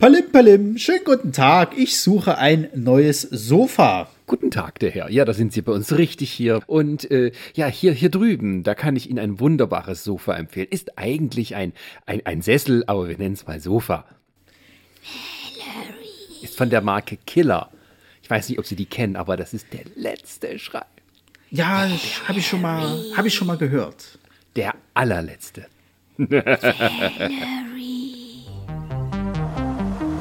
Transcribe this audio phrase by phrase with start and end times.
[0.00, 1.76] Palim Palim, schönen guten Tag.
[1.76, 4.08] Ich suche ein neues Sofa.
[4.26, 5.10] Guten Tag, der Herr.
[5.10, 6.62] Ja, da sind Sie bei uns richtig hier.
[6.66, 10.68] Und äh, ja, hier, hier drüben, da kann ich Ihnen ein wunderbares Sofa empfehlen.
[10.70, 11.74] Ist eigentlich ein,
[12.06, 14.06] ein, ein Sessel, aber wir nennen es mal Sofa.
[15.58, 16.44] Valerie.
[16.44, 17.70] Ist von der Marke Killer.
[18.22, 20.86] Ich weiß nicht, ob Sie die kennen, aber das ist der letzte Schrei.
[21.50, 21.90] Ja,
[22.26, 24.18] habe ich schon mal, habe ich schon mal gehört.
[24.56, 25.66] Der allerletzte.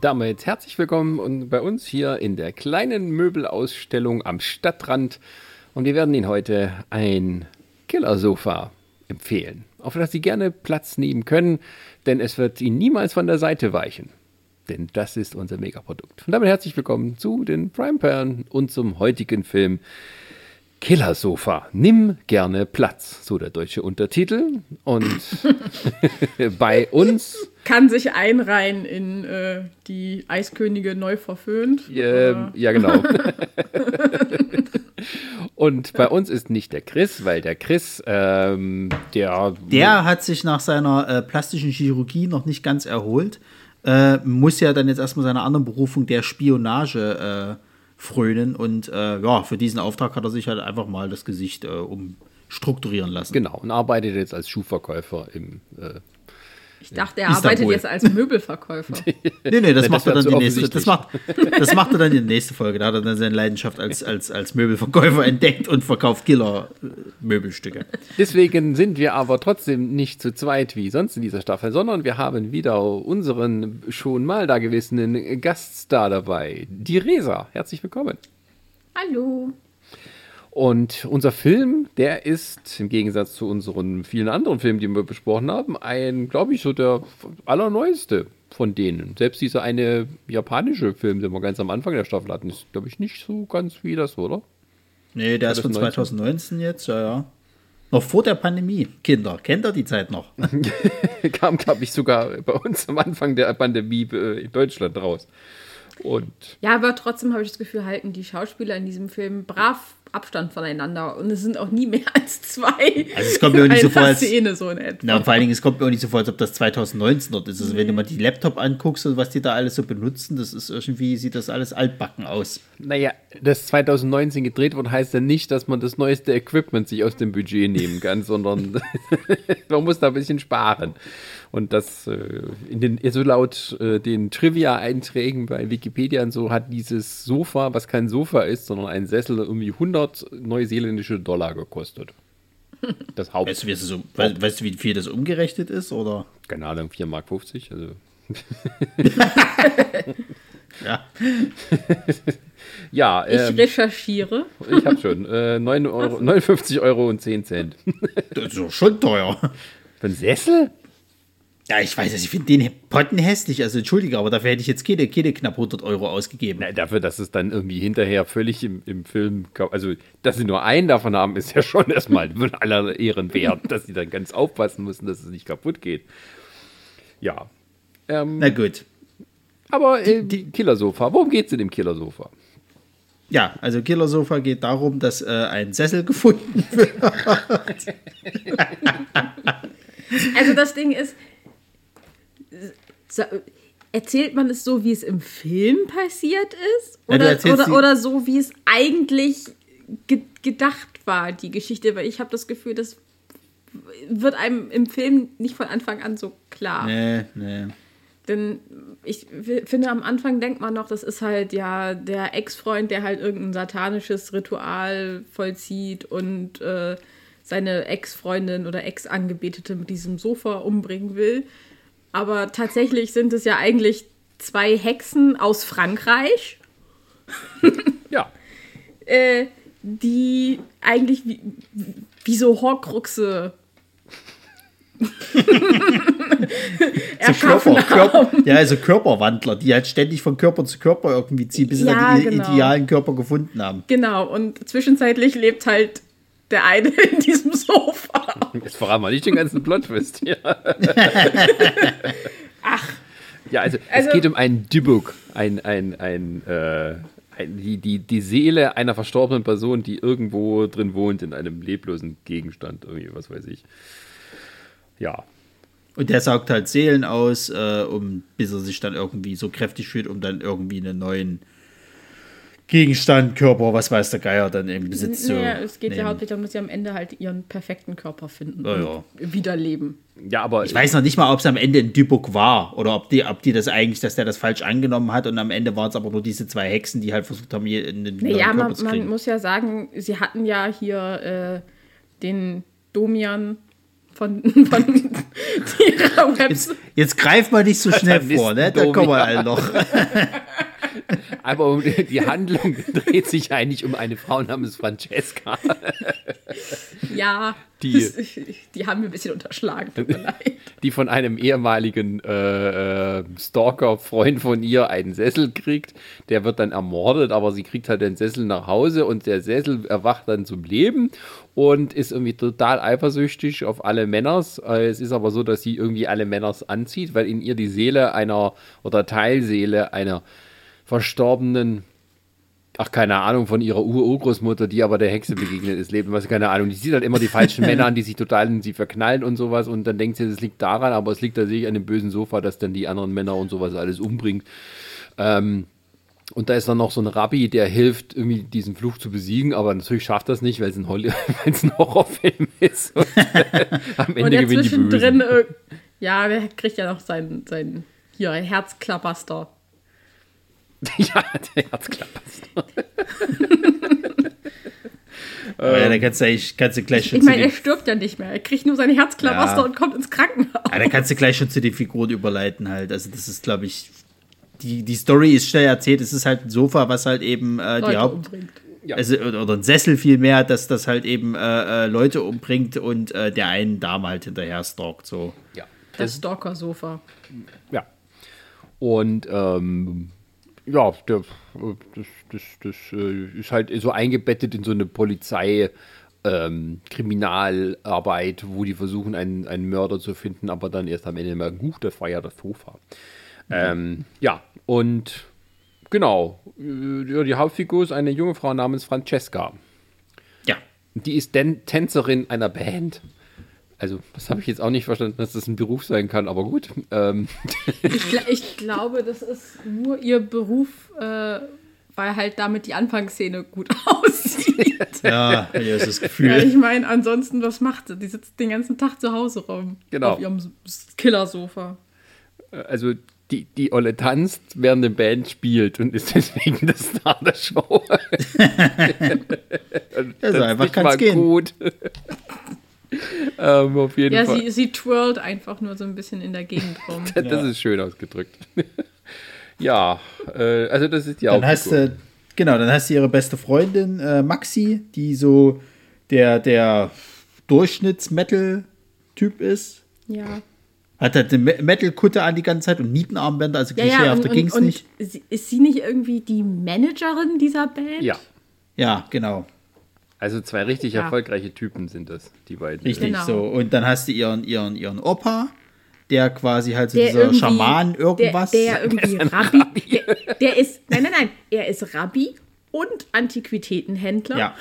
[0.00, 5.20] Damit herzlich willkommen bei uns hier in der kleinen Möbelausstellung am Stadtrand.
[5.74, 7.44] Und wir werden Ihnen heute ein
[7.88, 8.72] Killersofa
[9.08, 11.58] empfehlen, auf das Sie gerne Platz nehmen können,
[12.06, 14.08] denn es wird Ihnen niemals von der Seite weichen.
[14.70, 16.26] Denn das ist unser Megaprodukt.
[16.26, 19.78] Und damit herzlich willkommen zu den Prime Perlen und zum heutigen Film
[20.82, 21.68] Killersofa.
[21.72, 24.62] Nimm gerne Platz, so der deutsche Untertitel.
[24.82, 25.20] Und
[26.58, 27.36] bei uns.
[27.64, 31.88] Kann sich einreihen in äh, die Eiskönige neu verföhnt.
[31.88, 33.00] Äh, ja, genau.
[35.54, 39.54] Und bei uns ist nicht der Chris, weil der Chris, ähm, der.
[39.70, 43.38] Der hat sich nach seiner äh, plastischen Chirurgie noch nicht ganz erholt.
[43.84, 47.62] Äh, muss ja dann jetzt erstmal seiner anderen Berufung der Spionage äh,
[48.02, 48.56] frönen.
[48.56, 51.68] Und äh, ja, für diesen Auftrag hat er sich halt einfach mal das Gesicht äh,
[51.68, 53.32] umstrukturieren lassen.
[53.32, 56.00] Genau, und arbeitet jetzt als Schuhverkäufer im äh,
[56.82, 57.50] ich dachte, er Istanbul.
[57.50, 58.94] arbeitet jetzt als Möbelverkäufer.
[59.06, 60.68] nee, nee, das, macht er dann die nächste.
[60.68, 61.08] Das macht,
[61.58, 62.78] das macht er dann in der nächsten Folge.
[62.78, 67.86] Da hat er dann seine Leidenschaft als, als, als Möbelverkäufer entdeckt und verkauft Killer-Möbelstücke.
[68.18, 72.18] Deswegen sind wir aber trotzdem nicht zu zweit wie sonst in dieser Staffel, sondern wir
[72.18, 77.48] haben wieder unseren schon mal dagewesenen Gaststar dabei, die Resa.
[77.52, 78.18] Herzlich willkommen.
[78.96, 79.52] Hallo.
[80.52, 85.50] Und unser Film, der ist im Gegensatz zu unseren vielen anderen Filmen, die wir besprochen
[85.50, 87.02] haben, ein, glaube ich, so der
[87.46, 89.16] allerneueste von denen.
[89.16, 92.86] Selbst dieser eine japanische Film, den wir ganz am Anfang der Staffel hatten, ist, glaube
[92.86, 94.42] ich, nicht so ganz wie das, oder?
[95.14, 97.24] Nee, der ist von 2019 jetzt, ja, ja.
[97.90, 98.88] Noch vor der Pandemie.
[99.02, 100.32] Kinder, kennt ihr die Zeit noch?
[101.32, 105.26] Kam, glaube ich, sogar bei uns am Anfang der Pandemie äh, in Deutschland raus.
[106.02, 109.94] Und ja, aber trotzdem habe ich das Gefühl, halten die Schauspieler in diesem Film brav
[110.12, 113.06] Abstand voneinander und es sind auch nie mehr als zwei.
[113.16, 114.98] Also es kommt mir auch nicht so vor, als, Szene so in etwa.
[115.02, 117.32] Na, vor allen Dingen, es kommt mir auch nicht so vor, als ob das 2019
[117.32, 117.60] dort ist.
[117.60, 117.78] Also mhm.
[117.78, 120.68] wenn du mal die Laptop anguckst und was die da alles so benutzen, das ist
[120.68, 122.60] irgendwie, sieht das alles altbacken aus.
[122.78, 127.16] Naja, das 2019 gedreht wurde, heißt ja nicht, dass man das neueste Equipment sich aus
[127.16, 128.80] dem Budget nehmen kann, sondern
[129.68, 130.94] man muss da ein bisschen sparen.
[131.52, 136.72] Und das äh, in den, so laut äh, den Trivia-Einträgen bei Wikipedia und so hat
[136.72, 142.14] dieses Sofa, was kein Sofa ist, sondern ein Sessel, irgendwie 100 neuseeländische Dollar gekostet.
[143.14, 143.48] Das Haupt.
[143.48, 145.92] Weißt du, wie, so, weißt, weißt du, wie viel das umgerechnet ist?
[145.92, 146.26] Oder?
[146.48, 147.26] Keine Ahnung, 4,50 Mark.
[147.70, 147.94] Also.
[150.84, 151.06] ja.
[152.90, 153.26] ja.
[153.28, 154.46] Ähm, ich recherchiere.
[154.68, 155.26] Ich habe schon.
[155.26, 157.76] Äh, 9 Euro, 59 Euro und 10 Cent.
[158.34, 159.38] das ist doch schon teuer.
[160.00, 160.72] Für einen Sessel?
[161.68, 164.66] Ja, ich weiß es, ich finde den Potten hässlich, also entschuldige, aber dafür hätte ich
[164.66, 166.58] jetzt keine, keine knapp 100 Euro ausgegeben.
[166.60, 170.64] Na, dafür, dass es dann irgendwie hinterher völlig im, im Film, also dass sie nur
[170.64, 174.84] einen davon haben, ist ja schon erstmal aller Ehren wert, dass sie dann ganz aufpassen
[174.84, 176.02] müssen, dass es nicht kaputt geht.
[177.20, 177.48] Ja.
[178.08, 178.84] Ähm, Na gut.
[179.70, 182.28] Aber äh, die, die Killersofa, worum geht es in dem Killersofa?
[183.30, 186.92] Ja, also Killersofa geht darum, dass äh, ein Sessel gefunden wird.
[190.36, 191.14] also das Ding ist,
[193.92, 196.98] erzählt man es so, wie es im Film passiert ist?
[197.06, 199.46] Oder, ja, oder, oder so, wie es eigentlich
[200.06, 201.94] ge gedacht war, die Geschichte?
[201.94, 202.96] Weil ich habe das Gefühl, das
[204.08, 206.86] wird einem im Film nicht von Anfang an so klar.
[206.86, 207.66] Nee, nee.
[208.28, 208.60] Denn
[209.02, 209.26] ich
[209.64, 213.52] finde, am Anfang denkt man noch, das ist halt ja der Ex-Freund, der halt irgendein
[213.52, 216.96] satanisches Ritual vollzieht und äh,
[217.42, 221.44] seine Ex-Freundin oder Ex-Angebetete mit diesem Sofa umbringen will.
[222.12, 224.06] Aber tatsächlich sind es ja eigentlich
[224.38, 226.58] zwei Hexen aus Frankreich.
[228.10, 228.30] ja.
[229.06, 229.46] äh,
[229.82, 231.40] die eigentlich wie,
[232.24, 233.52] wie so Horcruxe
[237.18, 241.68] erschaffen Körper, Körper, ja, also Körperwandler, die halt ständig von Körper zu Körper irgendwie ziehen,
[241.68, 242.52] bis sie Ja, dann die genau.
[242.52, 243.84] idealen Körper gefunden haben.
[243.86, 246.02] Genau, und zwischenzeitlich lebt halt
[246.52, 248.50] der eine in diesem Sofa.
[248.52, 250.36] Jetzt verraten wir nicht den ganzen Plot-Twist hier.
[252.62, 252.88] Ach.
[253.50, 256.94] Ja, also, Also- es geht um einen Dybbuk, ein, ein, ein, äh,
[257.36, 262.16] ein, die, die, die Seele einer verstorbenen Person, die irgendwo drin wohnt, in einem leblosen
[262.24, 263.64] Gegenstand, irgendwie, was weiß ich.
[264.98, 265.24] Ja.
[265.96, 269.88] Und der saugt halt Seelen aus, äh, um, bis er sich dann irgendwie so kräftig
[269.88, 271.40] fühlt, um dann irgendwie einen neuen
[272.72, 276.08] Gegenstand, Körper, was weiß der Geier, dann im Besitz zu Naja, es geht ja nehmen.
[276.08, 279.04] hauptsächlich darum, dass sie am Ende halt ihren perfekten Körper finden Ja, und
[279.34, 279.98] wiederleben.
[280.30, 282.94] Ja, aber Ich weiß noch nicht mal, ob es am Ende ein Dybbuk war oder
[282.94, 285.76] ob die, ob die das eigentlich, dass der das falsch angenommen hat und am Ende
[285.76, 288.44] waren es aber nur diese zwei Hexen, die halt versucht haben, hier einen neuen Naja,
[288.46, 289.08] Körper man, zu man kriegen.
[289.08, 291.70] muss ja sagen, sie hatten ja hier äh,
[292.22, 292.64] den
[292.94, 293.58] Domian
[294.14, 295.10] von, von
[295.78, 296.48] ihrer.
[296.48, 298.72] Jetzt, jetzt greif mal nicht so schnell vor, ne?
[298.72, 299.60] Da kommen wir alle noch.
[301.42, 305.58] Aber um die, Handlung dreht sich eigentlich um eine Frau namens Francesca.
[307.14, 308.08] Ja, Die-
[308.74, 309.92] die haben wir ein bisschen unterschlagen.
[309.94, 310.52] Tut mir leid.
[310.82, 315.94] die von einem ehemaligen äh, äh, Stalker-Freund von ihr einen Sessel kriegt.
[316.28, 319.84] Der wird dann ermordet, aber sie kriegt halt den Sessel nach Hause und der Sessel
[319.86, 321.10] erwacht dann zum Leben
[321.54, 324.58] und ist irgendwie total eifersüchtig auf alle Männers.
[324.58, 327.68] Äh, Es ist aber so, dass sie irgendwie alle Männers anzieht, weil in ihr die
[327.68, 328.54] Seele einer
[328.84, 330.22] oder Teilseele einer
[330.92, 331.84] verstorbenen
[332.78, 336.50] ach, keine Ahnung, von ihrer Ur-Urgroßmutter, die aber der Hexe begegnet ist, lebt, was, keine
[336.50, 336.68] Ahnung.
[336.68, 339.36] Die sieht halt immer die falschen Männer an, die sich total in sie verknallen und
[339.36, 342.10] sowas und dann denkt sie, das liegt daran, aber es liegt tatsächlich an dem bösen
[342.10, 344.44] Sofa, das dann die anderen Männer und sowas alles umbringt.
[345.18, 345.66] Ähm,
[346.34, 349.54] und da ist dann noch so ein Rabbi, der hilft, irgendwie diesen Fluch zu besiegen,
[349.54, 351.04] aber natürlich schafft das nicht, weil es ein, Hol
[351.44, 352.96] ein Horrorfilm ist.
[352.96, 353.66] Und, äh,
[353.96, 355.40] am Ende gewinnen die zwischendrin, Bösen.
[355.40, 355.44] äh,
[356.00, 357.84] ja, der kriegt ja noch sein, sein
[358.16, 359.48] hier, Herzklapperster.
[360.98, 361.24] ja,
[361.56, 362.42] der Herzklappers.
[365.58, 367.94] Aber ja, da kannst du, eigentlich, kannst du gleich schon Ich meine, er stirbt ja
[367.94, 368.30] nicht mehr.
[368.30, 369.64] Er kriegt nur sein Herzklapperster Ja.
[369.64, 370.62] und kommt ins Krankenhaus.
[370.72, 372.90] ja, da kannst du gleich schon zu den Figuren überleiten halt.
[372.90, 373.90] Also das ist, glaube ich,
[374.60, 376.00] die, die Story ist schnell erzählt.
[376.00, 378.14] Es ist halt ein Sofa, was halt eben äh, die Leute Haupt...
[378.14, 378.50] umbringt.
[378.84, 378.96] Ja.
[378.96, 383.30] Also, oder ein Sessel vielmehr, dass das halt eben äh, äh, Leute umbringt und äh,
[383.30, 385.06] der einen Dame halt hinterher stalkt.
[385.06, 385.32] So.
[385.54, 385.64] Ja.
[385.96, 387.00] Das Stalker-Sofa.
[387.70, 387.86] Ja.
[388.80, 390.10] Und ähm,
[390.66, 395.70] ja, der, äh, das, das, das äh, ist halt so eingebettet in so eine Polizei.
[396.24, 401.34] Ähm, Kriminalarbeit, wo die versuchen, einen, einen Mörder zu finden, aber dann erst am Ende
[401.34, 402.78] merken, huch, das war ja das Sofa.
[403.50, 405.24] Ähm, ja, und
[405.90, 409.52] genau, äh, die Hauptfigur ist eine junge Frau namens Francesca.
[410.46, 410.56] Ja.
[410.94, 413.02] Die ist Tänzerin einer Band.
[413.82, 416.44] Also, das habe ich jetzt auch nicht verstanden, dass das ein Beruf sein kann, aber
[416.44, 416.68] gut.
[416.92, 417.26] Ähm,
[417.82, 420.68] Ich, gl- ich glaube, das ist nur ihr Beruf,
[421.00, 421.40] äh,
[421.96, 424.78] weil halt damit die Anfangsszene gut aussieht.
[425.02, 426.44] Ja, ja, das ist das Ja, Gefühl.
[426.44, 427.96] ich meine, ansonsten, was macht sie?
[427.96, 429.76] Die sitzt den ganzen Tag zu Hause rum.
[429.90, 430.10] Genau.
[430.12, 430.38] Auf ihrem
[430.96, 431.76] Killersofa.
[432.52, 432.92] also
[433.32, 437.82] die, die Olle tanzt, während eine Band spielt und ist deswegen der Star der Show.
[440.22, 441.14] Also einfach kann's gehen.
[441.16, 441.54] gut.
[443.38, 444.40] ähm, auf jeden Ja, Fall.
[444.40, 447.04] sie, sie twirlt einfach nur so ein bisschen in der Gegend rum.
[447.14, 448.36] das ist schön ausgedrückt.
[449.58, 450.00] ja,
[450.34, 451.96] äh, also das ist die Dann hast du,
[452.36, 455.62] genau, dann hast du ihre beste Freundin, äh, Maxi, die so
[456.10, 456.90] der, der
[457.46, 459.82] Durchschnitts-Metal-Typ ist.
[460.08, 460.42] Ja.
[460.98, 464.28] Hat halt eine Me- Metal-Kutte an die ganze Zeit und Nietenarmbänder, also Ja, ja, klischeehafter
[464.30, 464.86] und, ging's und nicht.
[464.98, 468.02] ist sie nicht irgendwie die Managerin dieser Band?
[468.02, 468.16] Ja,
[468.76, 469.46] Ja, genau.
[470.22, 471.02] Also zwei richtig Ja.
[471.02, 472.86] erfolgreiche Typen sind das, die beiden.
[472.86, 473.24] Richtig Genau.
[473.24, 473.42] so.
[473.42, 475.48] Und dann hast du ihren, ihren, ihren Opa,
[476.10, 478.50] der quasi halt so Der dieser Schaman irgendwas.
[478.52, 479.62] Der, der irgendwie Rabbi.
[479.90, 482.36] Der, der ist, nein, nein, nein, er ist Rabbi
[482.70, 484.38] und Antiquitätenhändler.
[484.38, 484.54] ja.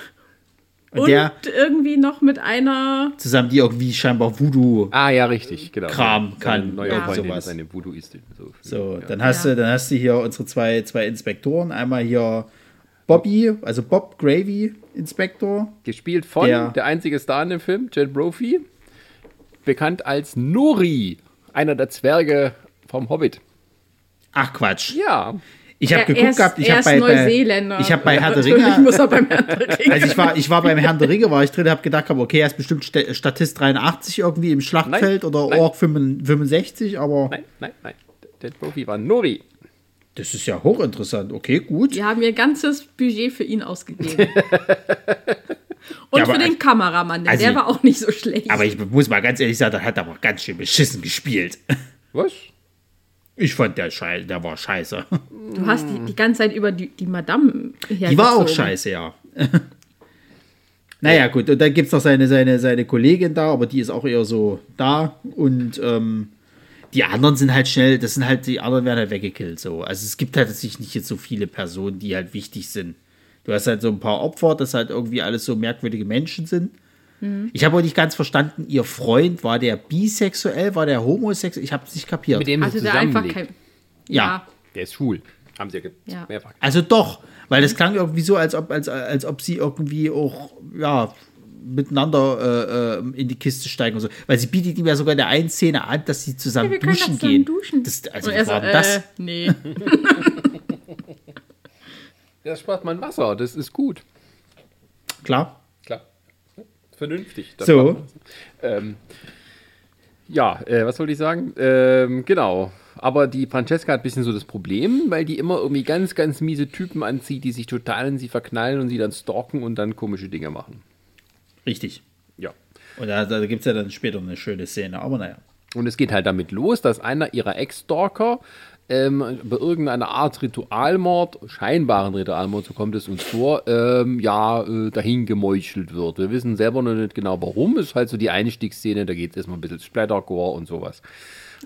[0.94, 3.14] Und, Und der irgendwie noch mit einer.
[3.16, 4.90] zusammen, die irgendwie scheinbar Voodoo.
[4.92, 5.88] Ah, ja, richtig, genau.
[5.88, 7.06] Kram kann, Neue ja.
[7.06, 7.46] Freundin sowas.
[7.46, 8.22] ist eine Voodooistin.
[8.38, 9.08] So, So, ja.
[9.08, 9.52] dann hast Ja.
[9.52, 11.72] du, dann hast du hier unsere zwei, zwei Inspektoren.
[11.72, 12.46] Einmal hier
[13.08, 15.72] Bobby, also Bob Gravy Inspektor.
[15.84, 18.60] Gespielt von Der- der, einzige Star in dem Film, Jet Brophy,
[19.66, 21.18] bekannt als Nori,
[21.54, 22.54] einer der Zwerge
[22.88, 23.42] vom Hobbit.
[24.34, 24.94] Ach Quatsch.
[24.96, 25.36] Ja,
[25.80, 27.80] Ich habe geguckt er ist, gehabt, ich habe bei, bei Neuseeländer.
[27.80, 29.94] ich habe bei Herr der Ringe muss er beim Herr der Ringe.
[29.94, 32.18] Also ich war, ich war beim Herrn der Ringe, war ich drin, habe gedacht, hab,
[32.18, 35.60] okay, er ist bestimmt Sta- Statist 83 irgendwie im Schlachtfeld Nein, oder nein.
[35.60, 37.94] Ork 65, aber nein, nein, nein.
[38.42, 39.42] Jet Brophy war Nori.
[40.16, 41.32] Das ist ja hochinteressant.
[41.32, 41.96] Okay, gut.
[41.96, 44.28] Die haben ihr ganzes Budget für ihn ausgegeben.
[46.10, 48.52] Und Ja, für den Kameramann, denn also- der war auch nicht so schlecht.
[48.52, 51.58] Aber ich muss mal ganz ehrlich sagen, der hat aber ganz schön beschissen gespielt.
[52.14, 52.34] Was?
[53.38, 55.06] Ich fand der Scheiße, der war scheiße.
[55.56, 59.14] du hast die, die ganze Zeit über die, die Madame Die war auch scheiße, ja.
[61.02, 63.90] naja, gut, und dann gibt es noch seine, seine, seine Kollegin da, aber die ist
[63.90, 65.16] auch eher so da.
[65.36, 66.28] Und ähm,
[66.94, 69.60] die anderen sind halt schnell, das sind halt, die anderen werden halt weggekillt.
[69.60, 69.82] So.
[69.84, 72.96] Also es gibt halt tatsächlich nicht jetzt so viele Personen, die halt wichtig sind.
[73.44, 76.72] Du hast halt so ein paar Opfer, das halt irgendwie alles so merkwürdige Menschen sind.
[77.54, 81.64] Ich habe auch nicht ganz verstanden, ihr Freund, war der bisexuell, war der homosexuell?
[81.64, 82.40] Ich habe es nicht kapiert.
[82.40, 83.48] Mit dem Also der einfach kein.
[84.08, 84.48] Ja.
[84.74, 85.22] Der ist schwul.
[85.60, 86.26] Haben sie ja, ge- Ja.
[86.28, 86.54] mehrfach.
[86.60, 90.52] Also doch, weil das klang irgendwie so, als ob, als, als ob sie irgendwie auch,
[90.76, 91.14] ja,
[91.64, 94.10] miteinander äh, äh, in die Kiste steigen und so.
[94.28, 96.80] Weil sie bietet ihm ja sogar in der einen Szene an, dass sie zusammen wir
[96.80, 97.46] können duschen gehen.
[97.46, 97.84] duschen.
[97.84, 98.98] Das, also er war so, denn das?
[98.98, 99.52] äh, nee.
[102.44, 104.02] Das spart man Wasser, das ist gut.
[105.24, 105.62] Klar.
[105.86, 106.02] Klar.
[106.98, 107.54] Vernünftig.
[107.58, 108.02] das So.
[108.64, 108.96] Ähm,
[110.28, 111.54] ja, äh, was wollte ich sagen?
[111.58, 112.72] Ähm, genau.
[112.96, 116.42] Aber die Francesca hat ein bisschen so das Problem, weil die immer irgendwie ganz, ganz
[116.42, 119.96] miese Typen anzieht, die sich total in sie verknallen und sie dann stalken und dann
[119.96, 120.82] komische Dinge machen.
[121.66, 122.02] Richtig.
[122.38, 122.54] Ja.
[122.98, 125.38] Und da, da gibt es ja dann später eine schöne Szene, aber naja.
[125.76, 128.40] Und es geht halt damit los, dass einer ihrer Ex-Stalker
[128.90, 134.92] ähm, bei irgendeiner Art Ritualmord, scheinbaren Ritualmord, so kommt es uns vor, ähm, ja, äh,
[134.92, 136.18] dahin gemeuchelt wird.
[136.18, 137.78] Wir wissen selber noch nicht genau warum.
[137.78, 141.02] Ist halt so die Einstiegsszene, da geht es erstmal ein bisschen Splattergore und sowas.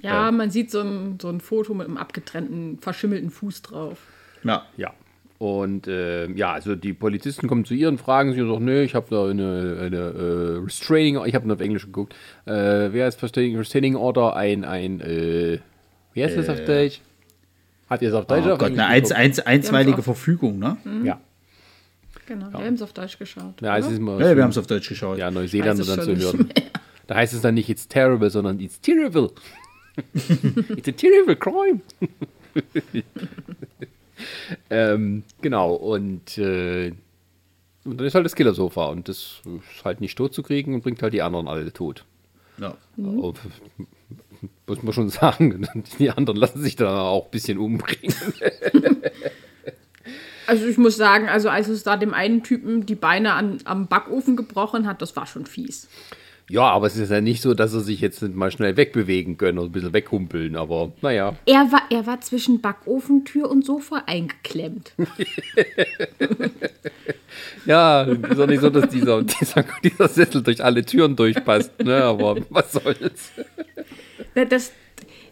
[0.04, 3.98] Ja, man sieht so ein, so ein Foto mit einem abgetrennten, verschimmelten Fuß drauf.
[4.44, 4.66] Ja.
[4.78, 4.94] Ja.
[5.38, 8.84] Und äh, ja, also die Polizisten kommen zu ihr und fragen sie und sagen, nee,
[8.84, 12.14] ich habe da eine, eine äh, Restraining, ich habe nur auf Englisch geguckt,
[12.46, 12.52] äh,
[12.92, 14.36] wer ist Restraining, Restraining Order?
[14.36, 15.60] Ein, ein, äh,
[16.14, 17.02] wie heißt das auf Deutsch?
[17.90, 19.20] Hat ihr es auf Deutsch Oh auf Gott, eine Englisch eins, geguckt?
[19.20, 20.78] eins, einstweilige Verfügung, ne?
[21.04, 21.20] Ja.
[22.28, 23.62] Genau, wir haben es auf Deutsch geschaut.
[23.62, 24.38] Ja, es ist immer Ja, schön.
[24.38, 25.18] wir haben es auf Deutsch geschaut.
[25.20, 26.50] ja, Neuseeland dann zu hören.
[27.08, 29.30] Da heißt es dann nicht, it's terrible, sondern it's terrible.
[30.76, 31.82] it's a terrible crime.
[34.70, 36.94] ähm, genau, und, äh,
[37.84, 40.82] und dann ist halt das Killersofa und das ist halt nicht tot zu kriegen und
[40.82, 42.06] bringt halt die anderen alle tot.
[42.58, 42.76] Ja.
[42.98, 43.40] Und,
[44.68, 45.68] muss man schon sagen,
[46.00, 48.16] die anderen lassen sich dann auch ein bisschen umbringen.
[50.48, 53.88] Also ich muss sagen, also als es da dem einen Typen die Beine an, am
[53.88, 55.88] Backofen gebrochen hat, das war schon fies.
[56.48, 59.38] Ja, aber es ist ja nicht so, dass er sich jetzt nicht mal schnell wegbewegen
[59.38, 61.36] können oder ein bisschen weghumpeln, aber naja.
[61.46, 64.94] Er war, er war zwischen Backofentür und Sofa eingeklemmt.
[67.66, 72.04] Ja, ist auch nicht so, dass dieser, dieser, dieser Sessel durch alle Türen durchpasst, ne?
[72.04, 73.32] Aber was soll's.
[74.36, 74.72] Das,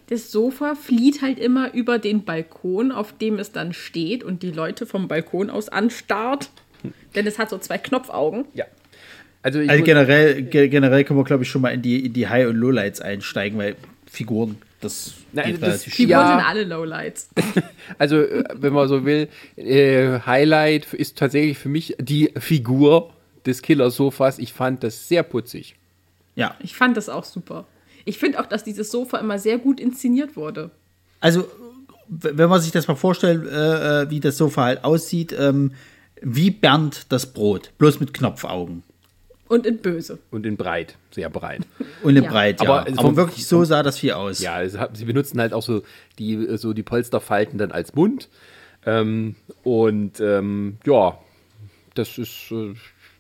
[0.08, 4.52] das Sofa flieht halt immer über den Balkon, auf dem es dann steht und die
[4.52, 6.50] Leute vom Balkon aus anstarrt.
[7.16, 8.46] Denn es hat so zwei Knopfaugen.
[8.54, 8.66] Ja.
[9.44, 12.14] Also, ich Also generell, ge generell können wir, glaube ich, schon mal in die, in
[12.14, 13.76] die High- und Lowlights einsteigen, weil
[14.10, 15.94] Figuren, das Nein, geht das- relativ.
[15.94, 16.28] Figuren Ja.
[16.38, 17.30] sind alle Lowlights.
[18.00, 23.12] also äh, wenn man so will, äh, Highlight ist tatsächlich für mich die Figur
[23.46, 24.40] des Killer-Sofas.
[24.40, 25.76] Ich fand das sehr putzig.
[26.36, 27.66] Ja, Ich fand das auch super.
[28.06, 30.72] Ich finde auch, dass dieses Sofa immer sehr gut inszeniert wurde.
[31.20, 31.48] also
[32.10, 35.72] wenn man sich das mal vorstellt, äh, äh, wie das Sofa halt aussieht, ähm,
[36.22, 38.84] wie Bernd das Brot, bloß mit Knopfaugen.
[39.54, 40.18] Und in böse.
[40.32, 41.62] Und in breit, sehr breit.
[42.04, 42.30] Und in Ja.
[42.32, 42.70] breit, ja.
[42.70, 44.42] Aber Aber, wirklich so sah das viel aus.
[44.42, 45.84] Ja, sie benutzen halt auch so
[46.18, 48.30] die, so die Polsterfalten dann als Mund.
[48.86, 51.18] Ähm, und ähm, ja,
[51.94, 52.52] das ist.
[52.52, 52.74] Äh,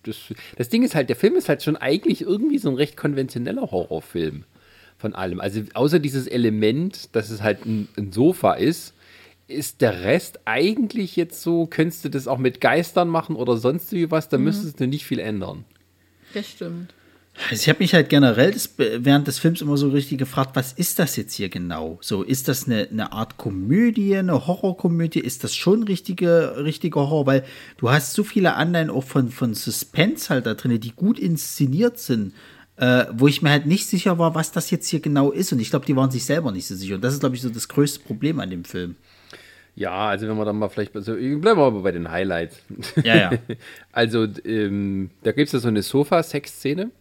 [0.06, 0.18] das,
[0.58, 3.72] das Ding ist halt, der Film ist halt schon eigentlich irgendwie so ein recht konventioneller
[3.72, 4.44] Horrorfilm
[4.98, 5.40] von allem.
[5.40, 8.96] Also außer dieses Element, dass es halt ein, ein Sofa ist,
[9.48, 13.92] ist der Rest eigentlich jetzt so, könntest du das auch mit Geistern machen oder sonst
[13.94, 15.64] wie was, da müsstest du nicht viel ändern.
[16.34, 16.94] Das stimmt.
[17.50, 20.72] Also ich habe mich halt generell das, während des Films immer so richtig gefragt, was
[20.72, 21.98] ist das jetzt hier genau?
[22.02, 25.20] So, ist das eine, eine Art Komödie, eine Horrorkomödie?
[25.20, 27.26] Ist das schon richtige, richtiger Horror?
[27.26, 27.44] Weil
[27.78, 31.98] du hast so viele Anleihen auch von, von Suspense halt da drin, die gut inszeniert
[31.98, 32.34] sind,
[32.78, 35.52] äh, wo ich mir halt nicht sicher war, was das jetzt hier genau ist.
[35.52, 36.96] Und ich glaube, die waren sich selber nicht so sicher.
[36.96, 38.96] Und das ist, glaube ich, so das größte Problem an dem Film.
[39.76, 42.62] Ja, also wenn wir dann mal vielleicht, also bleiben wir aber bei den Highlights.
[43.04, 43.32] Ja, ja.
[43.92, 46.92] Also ähm, da gibt es ja so eine Sofa-Sex-Szene,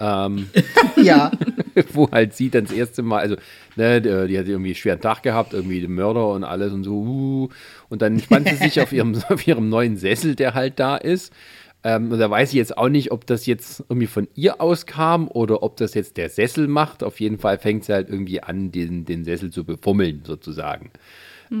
[0.00, 0.48] ähm,
[0.96, 1.30] ja.
[1.92, 3.36] wo halt sie dann das erste Mal, also
[3.76, 6.84] ne, die, die hat irgendwie einen schweren Tag gehabt, irgendwie den Mörder und alles und
[6.84, 7.48] so, uh,
[7.88, 11.32] und dann spannt sie sich auf ihrem, auf ihrem neuen Sessel, der halt da ist.
[11.84, 15.28] Ähm, und da weiß ich jetzt auch nicht, ob das jetzt irgendwie von ihr auskam
[15.28, 17.02] oder ob das jetzt der Sessel macht.
[17.02, 20.90] Auf jeden Fall fängt sie halt irgendwie an, den, den Sessel zu befummeln, sozusagen.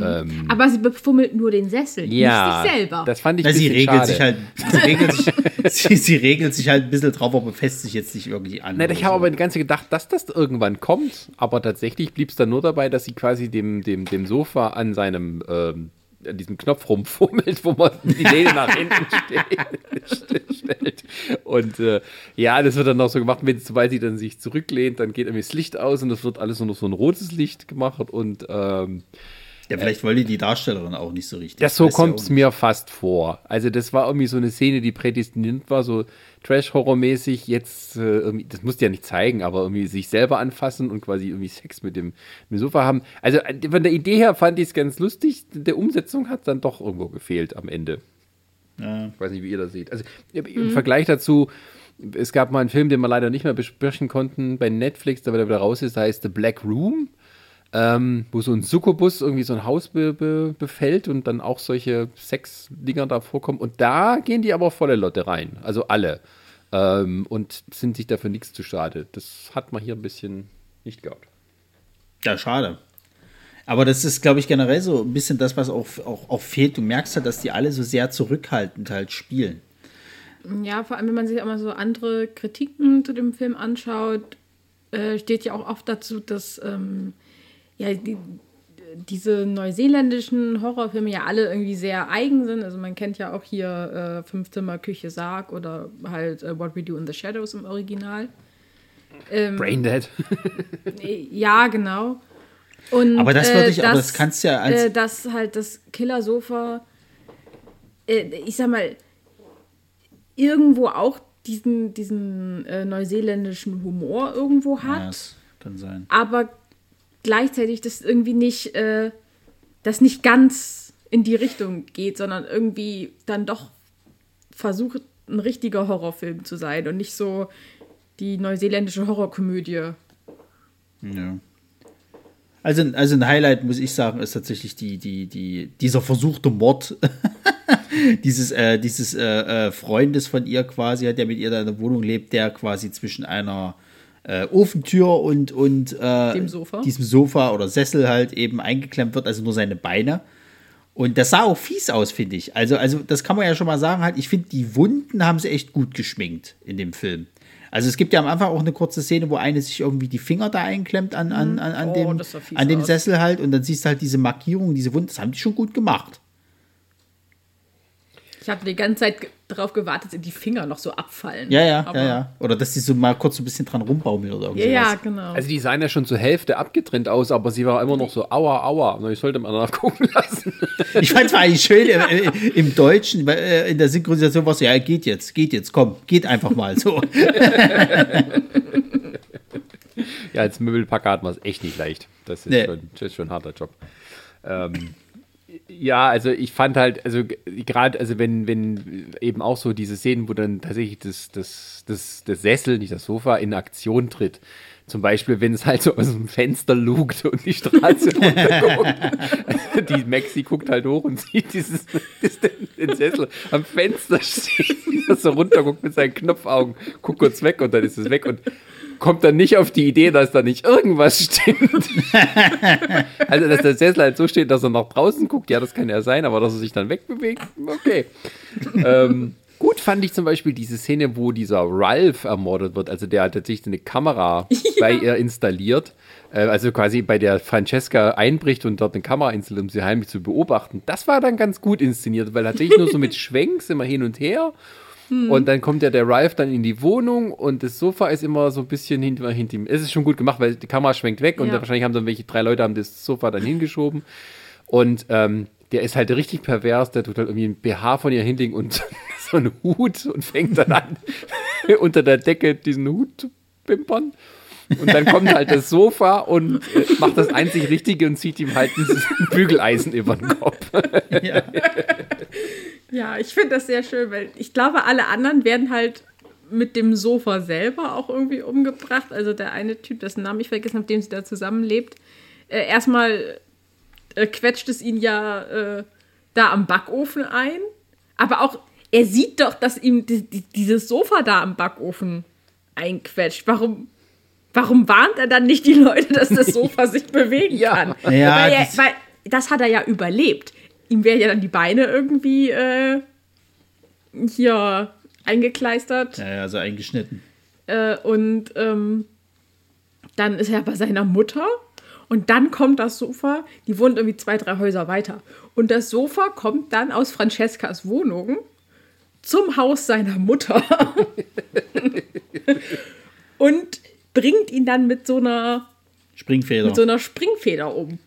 [0.00, 3.02] Ähm, Aber sie befummelt nur den Sessel, ja, nicht sich selber.
[3.04, 4.06] das fand ich Na, sie regelt schade.
[4.06, 4.36] sich halt,
[4.70, 5.34] sie regelt sich,
[5.72, 8.76] sie, sie regelt sich halt ein bisschen drauf, aber fässt sich jetzt nicht irgendwie an.
[8.76, 9.16] Nein, ich habe so.
[9.16, 12.88] aber die ganze gedacht, dass das irgendwann kommt, aber tatsächlich blieb es dann nur dabei,
[12.88, 15.90] dass sie quasi dem, dem, dem Sofa an seinem ähm,
[16.24, 21.02] an diesem Knopf rumfummelt, wo man die Lehne nach hinten ste- stellt.
[21.44, 22.00] Und äh,
[22.36, 25.26] ja, das wird dann noch so gemacht, wenn sobald sie dann sich zurücklehnt, dann geht
[25.26, 28.08] irgendwie das Licht aus und es wird alles nur noch so ein rotes Licht gemacht
[28.10, 29.02] und ähm,
[29.70, 31.58] Ja, vielleicht wollte die Darstellerin auch nicht so richtig.
[31.58, 33.40] das so ja kommt es mir fast vor.
[33.44, 36.04] Also das war irgendwie so eine Szene, die prädestiniert war, so
[36.42, 37.46] Trash-Horror-mäßig.
[37.46, 41.00] Jetzt, äh, irgendwie, das musst du ja nicht zeigen, aber irgendwie sich selber anfassen und
[41.00, 42.14] quasi irgendwie Sex mit dem, mit
[42.50, 43.02] dem Sofa haben.
[43.22, 45.44] Also äh, von der Idee her fand ich es ganz lustig.
[45.52, 48.00] Der Umsetzung hat dann doch irgendwo gefehlt am Ende.
[48.78, 49.08] Ja.
[49.08, 49.92] Ich weiß nicht, wie ihr das seht.
[49.92, 51.48] Also im Vergleich dazu,
[52.14, 55.34] es gab mal einen Film, den wir leider nicht mehr besprechen konnten bei Netflix, der
[55.34, 57.08] wieder raus ist, der heißt The Black Room,
[57.72, 61.58] ähm, wo so ein Succubus irgendwie so ein Haus be be befällt und dann auch
[61.58, 63.58] solche Sexdinger da vorkommen.
[63.58, 66.20] Und da gehen die aber volle Lotte rein, also alle.
[66.70, 69.06] Ähm, und sind sich dafür nichts zu schade.
[69.12, 70.48] Das hat man hier ein bisschen
[70.84, 71.26] nicht gehabt.
[72.24, 72.78] Ja, schade.
[73.64, 76.76] Aber das ist, glaube ich, generell so ein bisschen das, was auch, auch, auch fehlt.
[76.76, 79.60] Du merkst halt, dass die alle so sehr zurückhaltend halt spielen.
[80.62, 84.36] Ja, vor allem, wenn man sich auch mal so andere Kritiken zu dem Film anschaut,
[84.90, 87.12] äh, steht ja auch oft dazu, dass ähm,
[87.82, 88.16] ja, die,
[89.08, 92.62] diese neuseeländischen Horrorfilme ja alle irgendwie sehr eigen sind.
[92.62, 96.82] Also man kennt ja auch hier äh, Fünfzimmer Küche Sarg oder halt äh, What We
[96.82, 98.28] Do in the Shadows im Original.
[99.30, 100.08] Ähm, Braindead.
[101.02, 102.20] Ja, genau.
[102.90, 105.56] Und, Aber das würde ich- aber dass, das kannst du ja als- Äh, dass halt
[105.56, 106.84] das Killersofa,
[108.06, 108.96] äh, ich sag mal,
[110.36, 116.06] irgendwo auch diesen, diesen äh, neuseeländischen Humor irgendwo Ja, hat, das kann sein.
[116.08, 116.50] aber
[117.22, 119.10] gleichzeitig das irgendwie nicht, äh,
[119.82, 123.70] das nicht ganz in die Richtung geht, sondern irgendwie dann doch
[124.50, 127.48] versucht, ein richtiger Horrorfilm zu sein und nicht so
[128.20, 129.92] die neuseeländische Horrorkomödie.
[131.02, 131.38] Ja.
[132.62, 136.96] Also, also ein Highlight, muss ich sagen, ist tatsächlich die, die, die, dieser versuchte Mord
[138.24, 141.78] dieses, äh, dieses äh, äh, Freundes von ihr quasi, der mit ihr da in der
[141.78, 143.74] Wohnung lebt, der quasi zwischen einer
[144.24, 146.82] äh, Ofentür und, und äh, Sofa.
[146.82, 150.20] diesem Sofa oder Sessel halt eben eingeklemmt wird, also nur seine Beine.
[150.94, 152.54] Und das sah auch fies aus, finde ich.
[152.54, 155.38] Also, also, das kann man ja schon mal sagen, halt, ich finde, die Wunden haben
[155.38, 157.26] sie echt gut geschminkt in dem Film.
[157.70, 160.18] Also es gibt ja am Anfang auch eine kurze Szene, wo eine sich irgendwie die
[160.18, 162.20] Finger da einklemmt an, an, an, an, Oh, dem,
[162.54, 162.84] an dem.
[162.84, 165.54] Sessel halt und dann siehst du halt diese Markierungen, diese Wunden, das haben die schon
[165.54, 166.20] gut gemacht.
[168.42, 171.50] Ich hatte die ganze Zeit darauf gewartet, dass die Finger noch so abfallen.
[171.50, 172.32] Ja, ja, Aber- ja, ja.
[172.40, 174.92] Oder dass die so mal kurz so ein bisschen dran rumbaumeln oder Ja, irgendwas.
[174.92, 175.32] ja, genau.
[175.32, 178.28] Also die sahen ja schon zur Hälfte abgetrennt aus, aber sie war immer noch so
[178.30, 179.10] aua, aua.
[179.10, 180.52] Ich sollte mal nachgucken lassen.
[181.00, 184.52] Ich fand es eigentlich schön im, im, im Deutschen, weil, äh, in der Synchronisation war
[184.52, 187.00] es so, ja, geht jetzt, geht jetzt, komm, geht einfach mal so.
[190.32, 192.08] Ja, als Möbelpacker hat man es echt nicht leicht.
[192.24, 192.64] Das ist, Nee.
[192.64, 193.70] schon, das ist schon ein harter Job.
[194.44, 194.94] Ähm,
[195.82, 200.28] ja, also ich fand halt, also gerade, also wenn, wenn eben auch so diese Szenen,
[200.28, 204.40] wo dann tatsächlich das, das, das, das Sessel, nicht das Sofa, in Aktion tritt.
[204.86, 208.94] Zum Beispiel, wenn es halt so aus dem Fenster lugt und die Straße runterguckt.
[209.44, 211.86] Also die Maxi guckt halt hoch und sieht dieses,
[212.20, 217.42] das, den, den Sessel am Fenster stehen, er so runterguckt mit seinen Knopfaugen, guckt kurz
[217.42, 218.40] weg und dann ist es weg und
[219.02, 221.88] kommt dann nicht auf die Idee, dass da nicht irgendwas stimmt.
[223.28, 225.88] also, dass der Sessel halt so steht, dass er nach draußen guckt, ja, das kann
[225.88, 228.06] ja sein, aber dass er sich dann wegbewegt, okay.
[228.76, 233.24] ähm, gut fand ich zum Beispiel diese Szene, wo dieser Ralph ermordet wird, also der
[233.24, 234.48] hat tatsächlich eine Kamera
[234.80, 235.94] bei ihr installiert,
[236.32, 240.10] äh, also quasi bei der Francesca einbricht und dort eine Kamera installiert, um sie heimlich
[240.10, 240.80] zu beobachten.
[240.86, 244.20] Das war dann ganz gut inszeniert, weil tatsächlich nur so mit Schwenks immer hin und
[244.20, 244.52] her.
[245.30, 248.50] Und dann kommt ja der Ralph dann in die Wohnung und das Sofa ist immer
[248.50, 249.66] so ein bisschen hinter, hinter ihm.
[249.66, 251.52] Es ist schon gut gemacht, weil die Kamera schwenkt weg und Ja.
[251.52, 254.02] dann wahrscheinlich haben dann welche drei Leute haben das Sofa dann hingeschoben.
[254.66, 258.22] Und ähm, der ist halt richtig pervers, der tut halt irgendwie ein BH von ihr
[258.22, 258.82] hinlegen und
[259.30, 260.96] so einen Hut und fängt dann an,
[261.80, 263.30] unter der Decke diesen Hut zu
[263.66, 264.12] pimpern.
[264.80, 268.54] Und dann kommt halt das Sofa und äh, macht das einzig Richtige und zieht ihm
[268.54, 268.86] halt ein
[269.30, 270.56] Bügeleisen über den Kopf.
[271.22, 271.42] Ja.
[272.92, 276.04] Ja, ich finde das sehr schön, weil ich glaube, alle anderen werden halt
[276.50, 279.10] mit dem Sofa selber auch irgendwie umgebracht.
[279.10, 281.94] Also der eine Typ, dessen Namen ich vergessen habe, mit dem sie da zusammenlebt.
[282.48, 283.40] Äh, erstmal
[284.14, 285.42] äh, quetscht es ihn ja
[285.78, 285.84] äh,
[286.34, 287.58] da am Backofen ein.
[288.18, 288.58] Aber auch,
[288.90, 292.24] er sieht doch, dass ihm die, die, dieses Sofa da am Backofen
[292.74, 293.46] einquetscht.
[293.46, 293.88] Warum,
[294.52, 297.74] warum warnt er dann nicht die Leute, dass das Sofa sich bewegen Ja.
[297.74, 297.94] kann?
[298.12, 298.92] Ja, weil, er, das- weil
[299.24, 300.52] das hat er ja überlebt.
[300.92, 303.00] Ihm werden ja dann die Beine irgendwie äh,
[304.28, 304.92] hier
[305.24, 306.18] eingekleistert.
[306.18, 307.22] Ja, ja, also eingeschnitten.
[307.66, 309.06] Äh, und ähm,
[310.16, 311.46] dann ist er bei seiner Mutter.
[312.10, 315.22] Und dann kommt das Sofa, die wohnt irgendwie zwei, drei Häuser weiter.
[315.54, 318.36] Und das Sofa kommt dann aus Francescas Wohnung
[319.22, 320.62] zum Haus seiner Mutter
[323.38, 323.80] und
[324.12, 325.70] bringt ihn dann mit so einer
[326.14, 326.66] Springfeder.
[326.66, 327.98] mit so einer Springfeder um.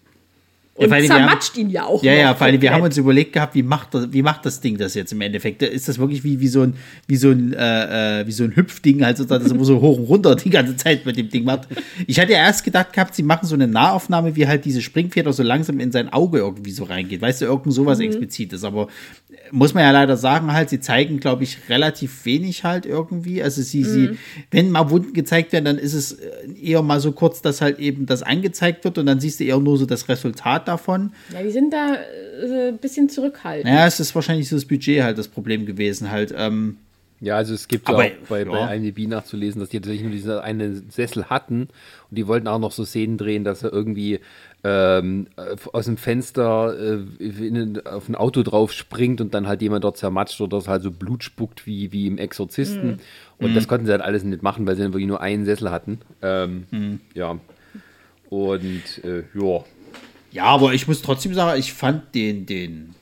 [0.77, 2.03] Ja, Und wir zermatscht haben- ihn ja auch.
[2.03, 4.59] Ja, ja, vor allem, wir haben uns überlegt gehabt, wie macht, das, wie macht das
[4.59, 5.61] Ding das jetzt im Endeffekt?
[5.61, 6.73] Ist das wirklich wie, wie so ein,
[7.07, 9.97] wie so ein, äh, äh, wie so ein Hüpfding, halt sozusagen, das immer so hoch
[9.99, 11.69] und runter die ganze Zeit mit dem Ding macht?
[12.07, 15.31] Ich hatte ja erst gedacht gehabt, sie machen so eine Nahaufnahme, wie halt diese Springfeder
[15.31, 17.21] so langsam in sein Auge irgendwie so reingeht.
[17.21, 18.05] Weißt du, irgend sowas Mhm.
[18.05, 18.65] explizites.
[18.65, 18.89] Aber
[19.51, 23.41] muss man ja leider sagen, halt, sie zeigen, glaube ich, relativ wenig halt irgendwie.
[23.41, 23.85] Also sie, Mhm.
[23.85, 24.09] sie,
[24.51, 27.79] wenn mal Wunden gezeigt werden, dann ist es äh, eher mal so kurz, dass halt
[27.79, 31.13] eben das angezeigt wird und dann siehst du eher nur so das Resultat davon.
[31.33, 33.65] Ja, die sind da äh, ein bisschen zurückhaltend.
[33.71, 36.33] Naja, es ist wahrscheinlich so das Budget halt das Problem gewesen halt.
[36.37, 36.77] Ähm,
[37.21, 38.49] Ja, also es gibt Aber, ja auch bei, ja.
[38.49, 41.69] bei IMDb nachzulesen, dass die tatsächlich nur diesen einen Sessel hatten
[42.09, 44.19] und die wollten auch noch so Szenen drehen, dass er irgendwie
[44.65, 49.61] ähm, äh, aus dem Fenster äh, in, auf ein Auto drauf springt und dann halt
[49.61, 52.99] jemand dort zermatscht oder das halt so Blut spuckt wie, wie im Exorzisten.
[53.37, 55.69] Und das konnten sie halt alles nicht machen, weil sie dann wirklich nur einen Sessel
[55.71, 55.99] hatten.
[56.21, 57.37] Ähm, Ja.
[58.29, 59.63] Und äh, ja.
[60.35, 62.93] Ja, aber ich muss trotzdem sagen, ich fand den, den,